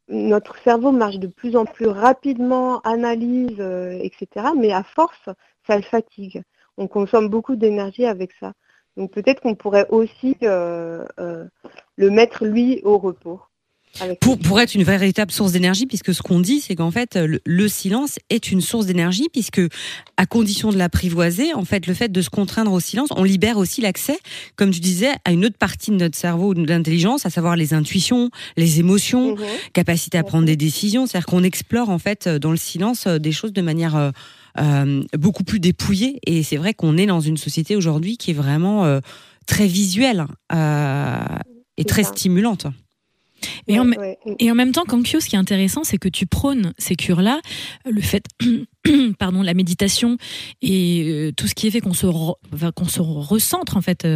Notre 0.09 0.59
cerveau 0.65 0.93
marche 0.93 1.19
de 1.19 1.29
plus 1.29 1.57
en 1.57 1.65
plus 1.65 1.87
rapidement, 1.87 2.81
analyse, 2.81 3.61
etc. 4.01 4.49
Mais 4.57 4.73
à 4.73 4.83
force, 4.83 5.29
ça 5.67 5.77
le 5.77 5.83
fatigue. 5.83 6.43
On 6.77 6.89
consomme 6.89 7.29
beaucoup 7.29 7.57
d'énergie 7.57 8.07
avec 8.07 8.33
ça. 8.41 8.53
Donc 8.97 9.11
peut-être 9.11 9.41
qu'on 9.41 9.55
pourrait 9.55 9.87
aussi 9.89 10.37
euh, 10.43 11.05
euh, 11.19 11.47
le 11.97 12.11
mettre 12.11 12.45
lui 12.45 12.81
au 12.85 12.99
repos. 12.99 13.41
Pour, 14.21 14.39
pour, 14.39 14.61
être 14.61 14.75
une 14.75 14.83
véritable 14.83 15.31
source 15.31 15.53
d'énergie, 15.53 15.87
puisque 15.87 16.13
ce 16.15 16.23
qu'on 16.23 16.41
dit, 16.41 16.61
c'est 16.61 16.75
qu'en 16.75 16.91
fait, 16.91 17.17
le, 17.17 17.69
silence 17.69 18.19
est 18.31 18.51
une 18.51 18.61
source 18.61 18.87
d'énergie, 18.87 19.29
puisque 19.33 19.61
à 20.17 20.27
condition 20.27 20.71
de 20.71 20.77
l'apprivoiser, 20.77 21.55
en 21.55 21.65
fait, 21.65 21.87
le 21.87 21.95
fait 21.95 22.11
de 22.11 22.21
se 22.21 22.31
contraindre 22.31 22.73
au 22.73 22.81
silence, 22.81 23.09
on 23.17 23.25
libère 23.25 23.57
aussi 23.57 23.81
l'accès, 23.81 24.19
comme 24.57 24.71
tu 24.71 24.81
disais, 24.81 25.13
à 25.25 25.33
une 25.33 25.45
autre 25.45 25.59
partie 25.59 25.91
de 25.91 25.97
notre 25.97 26.19
cerveau, 26.19 26.55
de 26.55 26.67
l'intelligence, 26.67 27.25
à 27.25 27.31
savoir 27.31 27.57
les 27.57 27.73
intuitions, 27.73 28.31
les 28.57 28.81
émotions, 28.81 29.37
mhm. 29.37 29.45
capacité 29.73 30.19
à 30.19 30.25
prendre 30.25 30.47
des 30.47 30.57
décisions. 30.57 31.07
C'est-à-dire 31.07 31.27
qu'on 31.27 31.45
explore, 31.45 31.91
en 31.91 31.99
fait, 31.99 32.29
dans 32.29 32.51
le 32.51 32.57
silence, 32.57 33.07
des 33.07 33.33
choses 33.33 33.53
de 33.53 33.63
manière 33.63 34.13
euh, 34.61 35.03
beaucoup 35.19 35.43
plus 35.43 35.59
dépouillée. 35.59 36.21
Et 36.27 36.45
c'est 36.45 36.57
vrai 36.57 36.75
qu'on 36.75 36.97
est 36.97 37.07
dans 37.07 37.21
une 37.21 37.37
société 37.37 37.75
aujourd'hui 37.75 38.17
qui 38.17 38.31
est 38.31 38.35
vraiment 38.35 38.85
euh, 38.85 39.01
très 39.47 39.67
visuelle 39.67 40.27
euh, 40.53 41.19
et 41.77 41.85
très 41.85 42.05
stimulante. 42.05 42.67
Et, 43.69 43.79
en, 43.79 43.91
et, 44.39 44.51
en, 44.51 44.55
même 44.55 44.73
temps, 44.73 44.85
Kankyo, 44.85 45.21
ce 45.21 45.29
qui 45.29 45.37
est 45.37 45.39
intéressant, 45.39 45.85
c'est 45.85 45.99
que 45.99 46.09
tu 46.09 46.27
prônes 46.27 46.73
ces 46.79 46.97
cures-là, 46.97 47.41
le 47.85 48.01
fait, 48.01 48.25
pardon, 49.19 49.43
la 49.43 49.55
méditation 49.55 50.17
et 50.63 51.33
tout 51.37 51.47
ce 51.47 51.55
qui 51.55 51.67
est 51.67 51.71
fait 51.71 51.81
qu'on 51.81 51.95
se, 51.95 52.07
qu'on 52.71 52.89
se 52.89 53.01
recentre 53.01 53.77
en 53.77 53.81
fait 53.81 54.07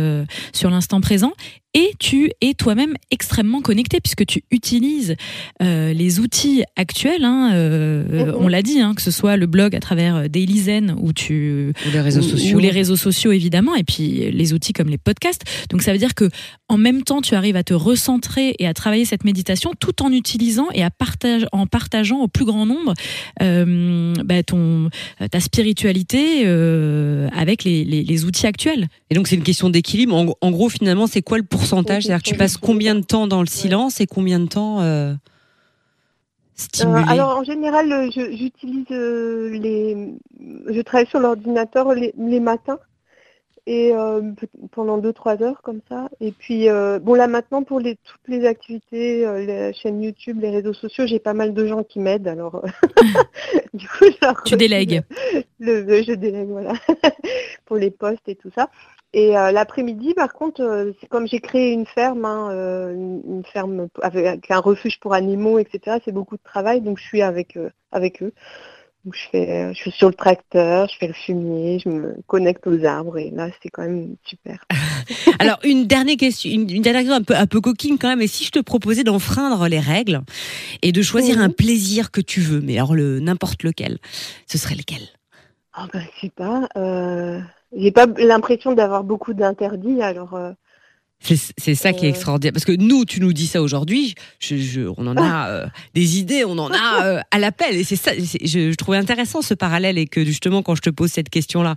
sur 0.52 0.70
l'instant 0.70 1.00
présent 1.00 1.32
et 1.74 1.92
tu 1.98 2.30
es 2.40 2.54
toi-même 2.54 2.94
extrêmement 3.10 3.60
connecté 3.60 4.00
puisque 4.00 4.24
tu 4.26 4.42
utilises 4.50 5.14
euh, 5.62 5.92
les 5.92 6.18
outils 6.18 6.64
actuels. 6.76 7.24
Hein, 7.24 7.52
euh, 7.54 8.26
mhm. 8.26 8.34
On 8.40 8.48
l'a 8.48 8.62
dit, 8.62 8.80
hein, 8.80 8.94
que 8.94 9.02
ce 9.02 9.10
soit 9.10 9.36
le 9.36 9.46
blog 9.46 9.76
à 9.76 9.80
travers 9.80 10.16
euh, 10.16 10.28
Daily 10.28 10.58
Zen 10.58 10.96
ou 10.98 11.12
tu 11.12 11.72
ou 11.86 11.90
les 11.92 12.00
réseaux 12.00 12.22
sociaux, 12.22 12.56
ou 12.56 12.60
les 12.60 12.70
réseaux 12.70 12.96
sociaux 12.96 13.32
évidemment, 13.32 13.74
et 13.74 13.84
puis 13.84 14.30
les 14.30 14.52
outils 14.52 14.72
comme 14.72 14.88
les 14.88 14.98
podcasts. 14.98 15.44
Donc 15.70 15.82
ça 15.82 15.92
veut 15.92 15.98
dire 15.98 16.14
que 16.14 16.30
en 16.68 16.78
même 16.78 17.02
temps 17.02 17.20
tu 17.20 17.34
arrives 17.34 17.56
à 17.56 17.62
te 17.62 17.74
recentrer 17.74 18.54
et 18.58 18.66
à 18.66 18.74
travailler 18.74 19.04
cette 19.04 19.24
méditation 19.24 19.72
tout 19.78 20.02
en 20.02 20.10
utilisant 20.10 20.68
et 20.74 20.82
à 20.82 20.90
partage, 20.90 21.46
en 21.52 21.66
partageant 21.66 22.20
au 22.20 22.28
plus 22.28 22.44
grand 22.44 22.66
nombre 22.66 22.94
euh, 23.42 24.14
bah, 24.24 24.42
ton 24.42 24.90
ta 25.30 25.40
spiritualité 25.40 26.46
avec 27.32 27.64
les, 27.64 27.84
les, 27.84 28.02
les, 28.02 28.24
outils 28.24 28.46
actuels. 28.46 28.88
Et 29.10 29.14
donc 29.14 29.28
c'est 29.28 29.36
une 29.36 29.42
question 29.42 29.70
d'équilibre. 29.70 30.14
En, 30.14 30.34
en, 30.40 30.50
gros 30.50 30.68
finalement 30.68 31.06
c'est 31.06 31.22
quoi 31.22 31.38
le 31.38 31.44
pourcentage 31.44 31.67
C'est-à-dire 31.68 32.22
que 32.22 32.28
tu 32.28 32.34
passes 32.36 32.56
combien 32.56 32.94
de 32.94 33.04
temps 33.04 33.26
dans 33.26 33.40
le 33.40 33.46
silence 33.46 34.00
et 34.00 34.06
combien 34.06 34.40
de 34.40 34.46
temps 34.46 34.80
euh, 34.80 35.14
stimulé 36.54 37.02
euh, 37.02 37.10
Alors 37.10 37.38
en 37.38 37.44
général, 37.44 37.92
euh, 37.92 38.10
j'utilise 38.10 38.88
les, 38.90 40.14
je 40.40 40.80
travaille 40.80 41.06
sur 41.06 41.20
l'ordinateur 41.20 41.92
les, 41.94 42.40
matins 42.40 42.78
et 43.70 43.92
pendant 44.72 44.98
2-3 44.98 45.42
heures 45.42 45.60
comme 45.62 45.80
ça. 45.88 46.08
Et 46.20 46.32
puis 46.32 46.68
bon 47.02 47.14
là 47.14 47.26
maintenant 47.26 47.62
pour 47.62 47.80
les, 47.80 47.96
toutes 47.96 48.28
les 48.28 48.46
activités, 48.46 49.26
les 49.46 49.72
chaînes 49.74 50.02
YouTube, 50.02 50.40
les 50.40 50.50
réseaux 50.50 50.72
sociaux, 50.72 51.06
j'ai 51.06 51.18
pas 51.18 51.34
mal 51.34 51.52
de 51.52 51.66
gens 51.66 51.82
qui 51.82 52.00
m'aident. 52.00 52.28
Alors 52.28 52.64
du 53.74 53.86
coup, 53.88 54.06
tu 54.44 54.56
délègues. 54.56 55.02
Le, 55.60 56.02
je 56.02 56.12
délègue 56.12 56.48
voilà 56.48 56.72
pour 57.66 57.76
les 57.76 57.90
posts 57.90 58.28
et 58.28 58.36
tout 58.36 58.50
ça. 58.54 58.70
Et 59.14 59.36
euh, 59.36 59.52
l'après-midi, 59.52 60.12
par 60.14 60.32
contre, 60.34 60.60
euh, 60.60 60.92
c'est 61.00 61.08
comme 61.08 61.26
j'ai 61.26 61.40
créé 61.40 61.72
une 61.72 61.86
ferme, 61.86 62.26
hein, 62.26 62.50
euh, 62.52 62.94
une, 62.94 63.42
ferme 63.44 63.88
avec 64.02 64.50
un 64.50 64.60
refuge 64.60 65.00
pour 65.00 65.14
animaux, 65.14 65.58
etc. 65.58 65.98
C'est 66.04 66.12
beaucoup 66.12 66.36
de 66.36 66.42
travail, 66.42 66.82
donc 66.82 66.98
je 66.98 67.04
suis 67.04 67.22
avec 67.22 67.58
avec 67.90 68.22
eux. 68.22 68.32
Donc 69.04 69.14
je 69.14 69.28
fais, 69.30 69.72
je 69.72 69.78
suis 69.78 69.90
sur 69.92 70.08
le 70.08 70.14
tracteur, 70.14 70.88
je 70.88 70.96
fais 70.98 71.06
le 71.06 71.14
fumier, 71.14 71.78
je 71.78 71.88
me 71.88 72.16
connecte 72.26 72.66
aux 72.66 72.84
arbres 72.84 73.16
et 73.16 73.30
là 73.30 73.48
c'est 73.62 73.68
quand 73.68 73.82
même 73.82 74.16
super. 74.24 74.64
Alors 75.38 75.58
une 75.64 75.86
dernière 75.86 76.16
question, 76.16 76.50
une, 76.50 76.66
dernière 76.66 77.02
question 77.02 77.14
un 77.14 77.22
peu 77.22 77.36
un 77.36 77.46
peu 77.46 77.60
coquine 77.60 77.96
quand 77.98 78.08
même. 78.08 78.20
Et 78.20 78.26
si 78.26 78.44
je 78.44 78.50
te 78.50 78.58
proposais 78.58 79.04
d'enfreindre 79.04 79.68
les 79.68 79.80
règles 79.80 80.22
et 80.82 80.92
de 80.92 81.02
choisir 81.02 81.40
un 81.40 81.48
plaisir 81.48 82.10
que 82.10 82.20
tu 82.20 82.40
veux, 82.40 82.60
mais 82.60 82.76
alors 82.76 82.94
le 82.94 83.20
n'importe 83.20 83.62
lequel, 83.62 83.98
ce 84.46 84.58
serait 84.58 84.74
lequel? 84.74 85.00
Ah 85.72 85.84
oh 85.84 85.90
ben 85.92 86.02
je 86.02 86.20
sais 86.20 86.32
pas. 86.34 86.68
J'ai 87.76 87.92
pas 87.92 88.06
l'impression 88.06 88.72
d'avoir 88.72 89.04
beaucoup 89.04 89.34
d'interdits, 89.34 90.02
alors. 90.02 90.34
Euh, 90.34 90.52
c'est 91.20 91.74
ça 91.74 91.92
qui 91.92 92.04
est 92.06 92.08
euh, 92.08 92.10
extraordinaire. 92.10 92.52
Parce 92.52 92.64
que 92.64 92.76
nous, 92.76 93.04
tu 93.04 93.20
nous 93.20 93.32
dis 93.32 93.46
ça 93.46 93.60
aujourd'hui, 93.62 94.14
on 94.96 95.06
en 95.06 95.16
a 95.16 95.48
euh, 95.48 95.66
des 95.94 96.18
idées, 96.18 96.44
on 96.44 96.58
en 96.58 96.72
a 96.72 97.22
à 97.30 97.38
l'appel. 97.38 97.76
Et 97.76 97.84
c'est 97.84 97.96
ça, 97.96 98.12
je, 98.16 98.74
trouvais 98.74 98.98
intéressant 98.98 99.42
ce 99.42 99.54
parallèle 99.54 99.98
et 99.98 100.06
que 100.06 100.24
justement, 100.24 100.62
quand 100.62 100.74
je 100.74 100.82
te 100.82 100.90
pose 100.90 101.10
cette 101.10 101.30
question-là. 101.30 101.74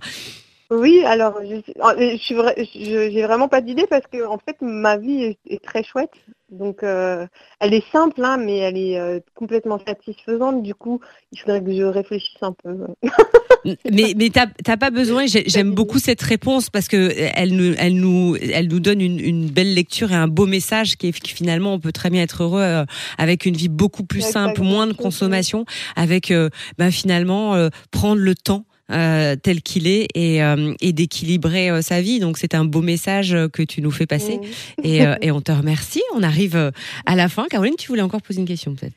Oui, 0.70 1.02
alors, 1.04 1.38
je, 1.42 3.10
j'ai 3.10 3.22
vraiment 3.22 3.48
pas 3.48 3.60
d'idée 3.60 3.86
parce 3.88 4.06
que, 4.10 4.26
en 4.26 4.38
fait, 4.38 4.56
ma 4.62 4.96
vie 4.96 5.36
est, 5.46 5.62
très 5.62 5.82
chouette. 5.82 6.12
Donc, 6.52 6.82
euh, 6.82 7.26
elle 7.60 7.72
est 7.72 7.84
simple, 7.90 8.22
hein, 8.22 8.36
mais 8.36 8.58
elle 8.58 8.76
est 8.76 8.98
euh, 8.98 9.20
complètement 9.34 9.80
satisfaisante. 9.84 10.62
Du 10.62 10.74
coup, 10.74 11.00
il 11.32 11.40
faudrait 11.40 11.64
que 11.64 11.74
je 11.74 11.82
réfléchisse 11.82 12.42
un 12.42 12.52
peu. 12.52 12.76
mais 13.90 14.12
mais 14.14 14.28
t'as 14.28 14.76
pas 14.76 14.90
besoin. 14.90 15.24
J'aime 15.26 15.72
beaucoup 15.72 15.98
cette 15.98 16.20
réponse 16.20 16.68
parce 16.68 16.88
que 16.88 17.10
elle 17.16 17.56
nous 17.56 17.74
elle 17.78 17.94
nous 17.94 18.36
elle 18.36 18.68
nous 18.68 18.80
donne 18.80 19.00
une, 19.00 19.18
une 19.18 19.48
belle 19.48 19.72
lecture 19.72 20.12
et 20.12 20.16
un 20.16 20.28
beau 20.28 20.44
message 20.44 20.96
qui 20.96 21.06
est 21.06 21.18
que 21.18 21.28
finalement 21.28 21.72
on 21.72 21.80
peut 21.80 21.92
très 21.92 22.10
bien 22.10 22.22
être 22.22 22.42
heureux 22.42 22.60
euh, 22.60 22.84
avec 23.16 23.46
une 23.46 23.56
vie 23.56 23.70
beaucoup 23.70 24.04
plus 24.04 24.20
simple, 24.20 24.60
moins 24.60 24.86
de 24.86 24.92
consommation, 24.92 25.64
avec 25.96 26.32
ben, 26.76 26.90
finalement 26.90 27.68
prendre 27.90 28.20
le 28.20 28.34
temps 28.34 28.66
euh, 28.90 29.36
tel 29.36 29.62
qu'il 29.62 29.86
est 29.86 30.08
et, 30.14 30.42
euh, 30.42 30.74
et 30.80 30.92
d'équilibrer 30.92 31.70
euh, 31.70 31.82
sa 31.82 32.02
vie. 32.02 32.18
Donc 32.18 32.36
c'est 32.36 32.54
un 32.54 32.64
beau 32.64 32.82
message 32.82 33.36
que 33.52 33.62
tu 33.62 33.80
nous 33.80 33.92
fais 33.92 34.06
passer 34.06 34.40
et, 34.82 35.02
et, 35.20 35.30
on 35.30 35.40
te 35.40 35.52
remercie. 35.52 36.02
On 36.14 36.22
arrive 36.22 36.72
à 37.06 37.16
la 37.16 37.28
fin. 37.28 37.46
Caroline, 37.48 37.76
tu 37.78 37.88
voulais 37.88 38.02
encore 38.02 38.22
poser 38.22 38.40
une 38.40 38.46
question 38.46 38.74
peut-être? 38.74 38.96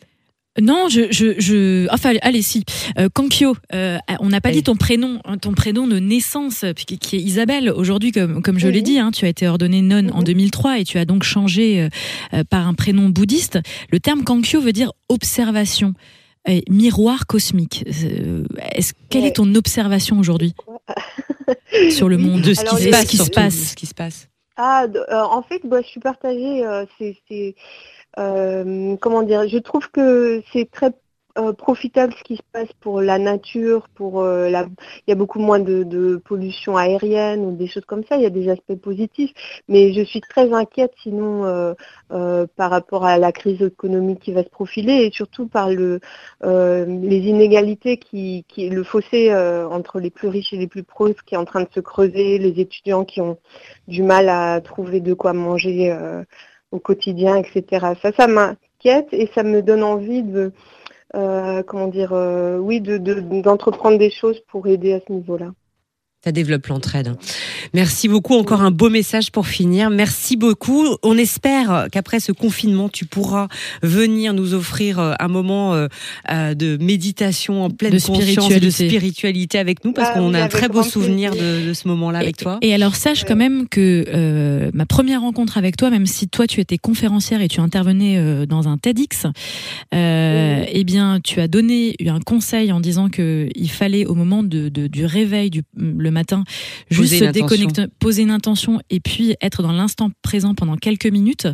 Non, 0.60 0.88
je, 0.90 1.12
je, 1.12 1.40
je, 1.40 1.86
enfin, 1.94 2.14
allez, 2.22 2.42
si. 2.42 2.64
Euh, 2.98 3.10
Kankyo, 3.14 3.58
on 3.74 4.30
n'a 4.30 4.42
pas 4.42 4.52
dit 4.52 4.64
ton 4.64 4.78
prénom, 4.78 5.20
hein, 5.26 5.38
ton 5.38 5.52
prénom 5.52 5.86
de 5.86 6.00
naissance, 6.00 6.64
qui 6.76 7.16
est 7.16 7.20
Isabelle. 7.20 7.70
Aujourd'hui, 7.70 8.14
comme, 8.14 8.42
comme 8.42 8.58
je 8.58 8.70
l'ai 8.70 8.82
dit, 8.82 8.98
hein, 8.98 9.12
tu 9.12 9.26
as 9.26 9.28
été 9.28 9.48
ordonnée 9.48 9.82
nonne 9.82 10.12
en 10.14 10.24
2003 10.24 10.80
et 10.80 10.84
tu 10.86 10.98
as 10.98 11.04
donc 11.06 11.24
changé 11.24 11.90
par 12.50 12.68
un 12.68 12.74
prénom 12.74 13.10
bouddhiste. 13.10 13.60
Le 13.92 14.00
terme 14.00 14.24
Kankyo 14.24 14.62
veut 14.62 14.74
dire 14.74 14.94
observation 15.10 15.94
miroir 16.70 17.28
cosmique. 17.28 17.84
Euh, 17.88 18.44
est-ce 18.74 18.94
quelle 19.10 19.26
est 19.26 19.38
ton 19.38 19.54
observation 19.56 20.20
aujourd'hui 20.20 20.54
sur 21.90 22.10
le 22.10 22.18
monde 22.18 22.42
de 22.42 22.54
ce 22.54 22.64
qui, 22.64 22.78
se 22.78 22.90
passe, 22.90 23.06
qui 23.06 23.18
se 23.18 23.30
passe, 23.30 23.54
ce 23.54 23.76
qui 23.76 23.86
se 23.86 23.94
passe 23.94 24.28
Ah, 24.58 24.86
euh, 24.86 25.22
en 25.22 25.42
fait, 25.42 25.62
bah, 25.64 25.82
je 25.82 25.88
suis 25.88 26.00
partagée. 26.00 26.66
Euh, 26.66 26.86
c'est, 26.98 27.56
comment 28.16 29.24
dire 29.24 29.48
Je 29.48 29.58
trouve 29.58 29.90
que 29.92 30.42
c'est 30.54 30.70
très 30.72 30.92
euh, 31.38 31.52
profitable 31.52 32.14
ce 32.18 32.24
qui 32.24 32.38
se 32.38 32.42
passe 32.54 32.72
pour 32.80 33.02
la 33.02 33.20
nature, 33.20 33.90
pour 33.94 34.22
euh, 34.22 34.50
la... 34.50 34.68
il 35.06 35.10
y 35.10 35.12
a 35.12 35.16
beaucoup 35.16 35.40
moins 35.40 35.60
de, 35.60 36.16
pollution 36.24 36.78
aérienne 36.78 37.44
ou 37.46 37.52
des 37.52 37.68
choses 37.68 37.84
comme 37.84 38.06
ça, 38.06 38.16
il 38.16 38.24
y 38.24 38.26
a 38.26 38.30
des 38.30 38.48
aspects 38.48 38.76
positifs, 38.76 39.34
mais 39.68 39.92
je 39.92 40.02
suis 40.02 40.22
très 40.22 40.54
inquiète 40.54 40.94
sinon 41.04 41.44
euh, 41.44 42.48
par 42.56 42.72
rapport 42.72 43.04
à 43.04 43.18
la 43.18 43.34
crise 43.34 43.62
économique 43.62 44.22
qui 44.22 44.32
va 44.32 44.44
se 44.44 44.50
profiler 44.50 45.06
et 45.06 45.12
surtout 45.12 45.48
par 45.48 45.70
le, 45.70 46.00
les 46.42 47.18
inégalités 47.18 47.98
qui, 47.98 48.46
qui 48.48 48.70
le 48.70 48.84
fossé 48.84 49.34
entre 49.70 50.00
les 50.00 50.12
plus 50.12 50.30
riches 50.30 50.54
et 50.54 50.58
les 50.58 50.68
plus 50.68 50.84
pauvres 50.84 51.22
qui 51.26 51.36
est 51.36 51.38
en 51.38 51.46
train 51.46 51.64
de 51.64 51.70
se 51.74 51.82
creuser, 51.82 52.38
les 52.38 52.62
étudiants 52.62 53.04
qui 53.04 53.20
ont 53.20 53.38
du 53.90 54.04
mal 54.04 54.30
à 54.30 54.62
trouver 54.62 55.02
de 55.02 55.14
quoi 55.14 55.34
manger 55.34 55.94
au 56.72 56.80
quotidien, 56.80 57.36
etc. 57.36 57.88
Ça, 58.02 58.12
ça 58.18 58.28
m'inquiète 58.28 59.08
et 59.12 59.30
ça 59.36 59.44
me 59.44 59.62
donne 59.62 59.84
envie 59.84 60.24
de 60.24 60.54
comment 61.14 61.88
dire, 61.88 62.14
euh, 62.14 62.58
oui, 62.58 62.82
d'entreprendre 62.82 63.98
des 63.98 64.12
choses 64.12 64.40
pour 64.48 64.68
aider 64.68 64.94
à 64.94 65.00
ce 65.00 65.12
niveau-là 65.12 65.52
ça 66.26 66.32
développe 66.32 66.66
l'entraide. 66.68 67.16
Merci 67.76 68.08
beaucoup. 68.08 68.34
Encore 68.34 68.62
un 68.62 68.72
beau 68.72 68.90
message 68.90 69.32
pour 69.32 69.46
finir. 69.46 69.92
Merci 69.92 70.38
beaucoup. 70.38 70.88
On 71.04 71.18
espère 71.20 71.88
qu'après 71.92 72.20
ce 72.20 72.32
confinement, 72.32 72.90
tu 72.90 73.06
pourras 73.06 73.48
venir 73.84 74.34
nous 74.34 74.56
offrir 74.56 74.98
euh, 74.98 75.14
un 75.20 75.28
moment 75.28 75.76
euh, 75.76 75.88
euh, 76.32 76.56
de 76.56 76.78
méditation 76.78 77.64
en 77.64 77.70
pleine 77.70 78.02
conscience, 78.02 78.50
de 78.50 78.70
spiritualité 78.72 79.60
avec 79.60 79.86
nous, 79.86 79.94
parce 79.94 80.10
ah 80.14 80.20
qu'on 80.20 80.34
a 80.34 80.42
un 80.42 80.48
très 80.48 80.68
beau 80.68 80.82
souvenir 80.82 81.32
de, 81.36 81.74
ce 81.74 81.88
moment-là 81.90 82.20
avec 82.20 82.38
toi. 82.38 82.58
Et 82.62 82.74
alors 82.74 82.96
sache 82.96 83.24
quand 83.24 83.36
même 83.36 83.68
que 83.68 84.72
ma 84.74 84.88
première 84.88 85.22
rencontre 85.22 85.60
avec 85.60 85.78
toi, 85.78 85.92
même 85.92 86.08
si 86.08 86.28
toi 86.28 86.48
tu 86.48 86.60
étais 86.60 86.80
conférencière 86.80 87.42
et 87.42 87.48
tu 87.48 87.60
intervenais 87.60 88.48
dans 88.48 88.68
un 88.68 88.78
TEDx, 88.78 89.28
eh 89.92 90.84
bien 90.86 91.20
tu 91.24 91.40
as 91.40 91.48
donné 91.48 91.96
un 92.08 92.20
conseil 92.20 92.72
en 92.72 92.80
disant 92.80 93.10
que 93.10 93.48
il 93.54 93.70
fallait 93.70 94.06
au 94.06 94.16
moment 94.16 94.42
de, 94.42 94.70
du 94.70 95.06
réveil 95.06 95.52
du 95.52 95.62
le 95.78 96.15
matin, 96.16 96.44
juste 96.90 97.20
se 97.20 97.26
déconnecter, 97.26 97.86
poser 98.00 98.24
une 98.24 98.32
intention 98.32 98.80
et 98.90 99.00
puis 99.00 99.36
être 99.42 99.62
dans 99.62 99.72
l'instant 99.72 100.10
présent 100.22 100.56
pendant 100.56 100.78
quelques 100.78 101.06
minutes, 101.06 101.48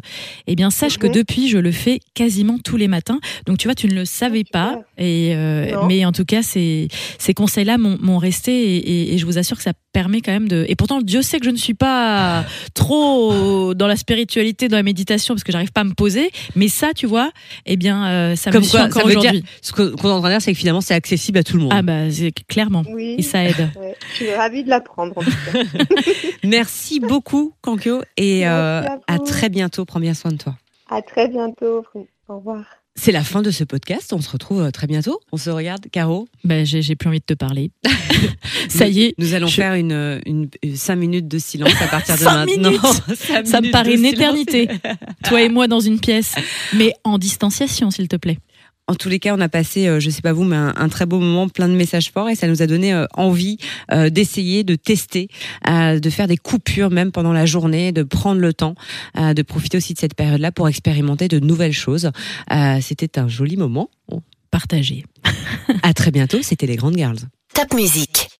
eh 0.47 0.55
bien 0.55 0.69
sache 0.69 0.97
que 0.97 1.07
mhm. 1.07 1.13
depuis 1.13 1.49
je 1.49 1.57
le 1.57 1.71
fais 1.71 1.99
quasiment 2.13 2.57
tous 2.63 2.77
les 2.77 2.87
matins. 2.87 3.19
Donc 3.45 3.57
tu 3.57 3.67
vois, 3.67 3.75
tu 3.75 3.87
ne 3.87 3.93
le 3.93 4.05
savais 4.05 4.43
ah, 4.47 4.51
pas, 4.53 4.81
et 4.97 5.31
euh, 5.35 5.85
mais 5.87 6.05
en 6.05 6.11
tout 6.11 6.25
cas 6.25 6.43
ces 6.43 6.87
ces 7.17 7.33
conseils-là 7.33 7.77
m'ont 7.77 8.17
resté 8.17 9.13
et, 9.13 9.17
je 9.17 9.25
vous 9.25 9.37
assure 9.37 9.57
que 9.57 9.63
ça 9.63 9.73
permet 9.93 10.21
quand 10.21 10.31
même 10.31 10.47
de. 10.47 10.65
Et 10.69 10.75
pourtant 10.75 11.01
Dieu 11.01 11.21
sait 11.21 11.39
que 11.39 11.45
je 11.45 11.51
ne 11.51 11.57
suis 11.57 11.73
pas 11.73 12.45
trop 12.73 13.73
dans 13.73 13.87
la 13.87 13.95
spiritualité, 13.95 14.67
dans 14.67 14.77
la 14.77 14.83
méditation 14.83 15.33
parce 15.33 15.43
que 15.43 15.51
j'arrive 15.51 15.71
pas 15.71 15.81
à 15.81 15.85
me 15.85 15.93
poser, 15.93 16.31
mais 16.55 16.67
ça 16.67 16.93
tu 16.95 17.07
vois, 17.07 17.31
eh 17.65 17.75
bien 17.75 18.07
euh, 18.07 18.35
ça 18.35 18.51
me 18.51 18.61
suit 18.61 18.77
encore 18.77 19.05
aujourd'hui. 19.05 19.43
Ce 19.61 19.71
qu'on 19.73 19.83
est 19.83 19.91
en 19.91 20.19
train 20.19 20.29
de 20.29 20.33
dire, 20.33 20.41
c'est 20.41 20.53
que 20.53 20.57
finalement 20.57 20.81
c'est 20.81 20.93
accessible 20.93 21.39
à 21.39 21.43
tout 21.43 21.57
le 21.57 21.63
monde. 21.63 21.73
Ah 21.75 21.81
bah 21.81 22.03
clairement, 22.47 22.83
et 22.97 23.21
ça 23.21 23.43
aide 23.43 23.69
de 24.51 24.69
l'apprendre. 24.69 25.15
Merci 26.43 26.99
beaucoup, 26.99 27.53
Kankyo, 27.61 28.01
et 28.17 28.47
euh, 28.47 28.81
à, 29.07 29.19
très 29.19 29.49
bientôt. 29.49 29.85
Prends 29.85 29.99
bien 29.99 30.13
soin 30.13 30.31
de 30.31 30.37
toi. 30.37 30.55
À 30.89 31.01
très 31.01 31.27
bientôt. 31.27 31.83
Au 32.27 32.37
revoir. 32.37 32.63
C'est 32.95 33.13
la 33.13 33.23
fin 33.23 33.41
de 33.41 33.51
ce 33.51 33.63
podcast. 33.63 34.11
On 34.11 34.19
se 34.19 34.29
retrouve 34.29 34.61
euh, 34.61 34.71
très 34.71 34.85
bientôt. 34.85 35.21
On 35.31 35.37
se 35.37 35.49
regarde, 35.49 35.87
Caro? 35.91 36.27
Ben, 36.43 36.65
j'ai 36.65 36.95
plus 36.95 37.07
envie 37.07 37.19
de 37.19 37.25
te 37.25 37.33
parler. 37.33 37.71
Ça 38.69 38.87
y 38.87 39.03
est. 39.03 39.13
Nous 39.17 39.33
allons 39.33 39.47
faire 39.47 39.75
une, 39.75 40.21
une, 40.25 40.49
cinq 40.75 40.97
minutes 40.97 41.27
de 41.27 41.39
silence 41.39 41.81
à 41.81 41.87
partir 41.87 42.17
de 42.17 42.23
maintenant. 42.23 42.73
Ça 43.45 43.61
me 43.61 43.71
paraît 43.71 43.95
une 43.95 44.05
éternité. 44.05 44.67
Toi 45.23 45.41
et 45.43 45.49
moi 45.49 45.67
dans 45.67 45.79
une 45.79 45.99
pièce, 45.99 46.35
mais 46.73 46.93
en 47.05 47.17
distanciation, 47.17 47.91
s'il 47.91 48.09
te 48.09 48.17
plaît. 48.17 48.37
En 48.91 48.95
tous 48.95 49.07
les 49.07 49.19
cas, 49.19 49.33
on 49.33 49.39
a 49.39 49.47
passé, 49.47 49.87
euh, 49.87 50.01
je 50.01 50.09
sais 50.09 50.21
pas 50.21 50.33
vous, 50.33 50.43
mais 50.43 50.57
un, 50.57 50.89
très 50.89 51.05
beau 51.05 51.17
moment, 51.17 51.47
plein 51.47 51.69
de 51.69 51.73
messages 51.73 52.11
forts 52.11 52.27
et 52.27 52.35
ça 52.35 52.49
nous 52.49 52.61
a 52.61 52.67
donné 52.67 52.93
euh, 52.93 53.05
envie 53.13 53.57
euh, 53.93 54.09
d'essayer, 54.09 54.65
de 54.65 54.75
tester, 54.75 55.29
de 55.65 56.09
faire 56.09 56.27
des 56.27 56.35
coupures 56.35 56.89
même 56.89 57.13
pendant 57.13 57.31
la 57.31 57.45
journée, 57.45 57.93
de 57.93 58.03
prendre 58.03 58.41
le 58.41 58.53
temps, 58.53 58.75
de 59.15 59.41
profiter 59.43 59.77
aussi 59.77 59.93
de 59.93 59.99
cette 59.99 60.13
période-là 60.13 60.51
pour 60.51 60.67
expérimenter 60.67 61.29
de 61.29 61.39
nouvelles 61.39 61.71
choses. 61.71 62.11
C'était 62.81 63.17
un 63.17 63.29
joli 63.29 63.55
moment. 63.55 63.89
Partagé. 64.51 65.05
à 65.83 65.93
très 65.93 66.11
bientôt. 66.11 66.39
C'était 66.41 66.67
les 66.67 66.75
Grandes 66.75 66.97
Girls. 66.97 67.19
Top 67.53 67.73
musique. 67.73 68.20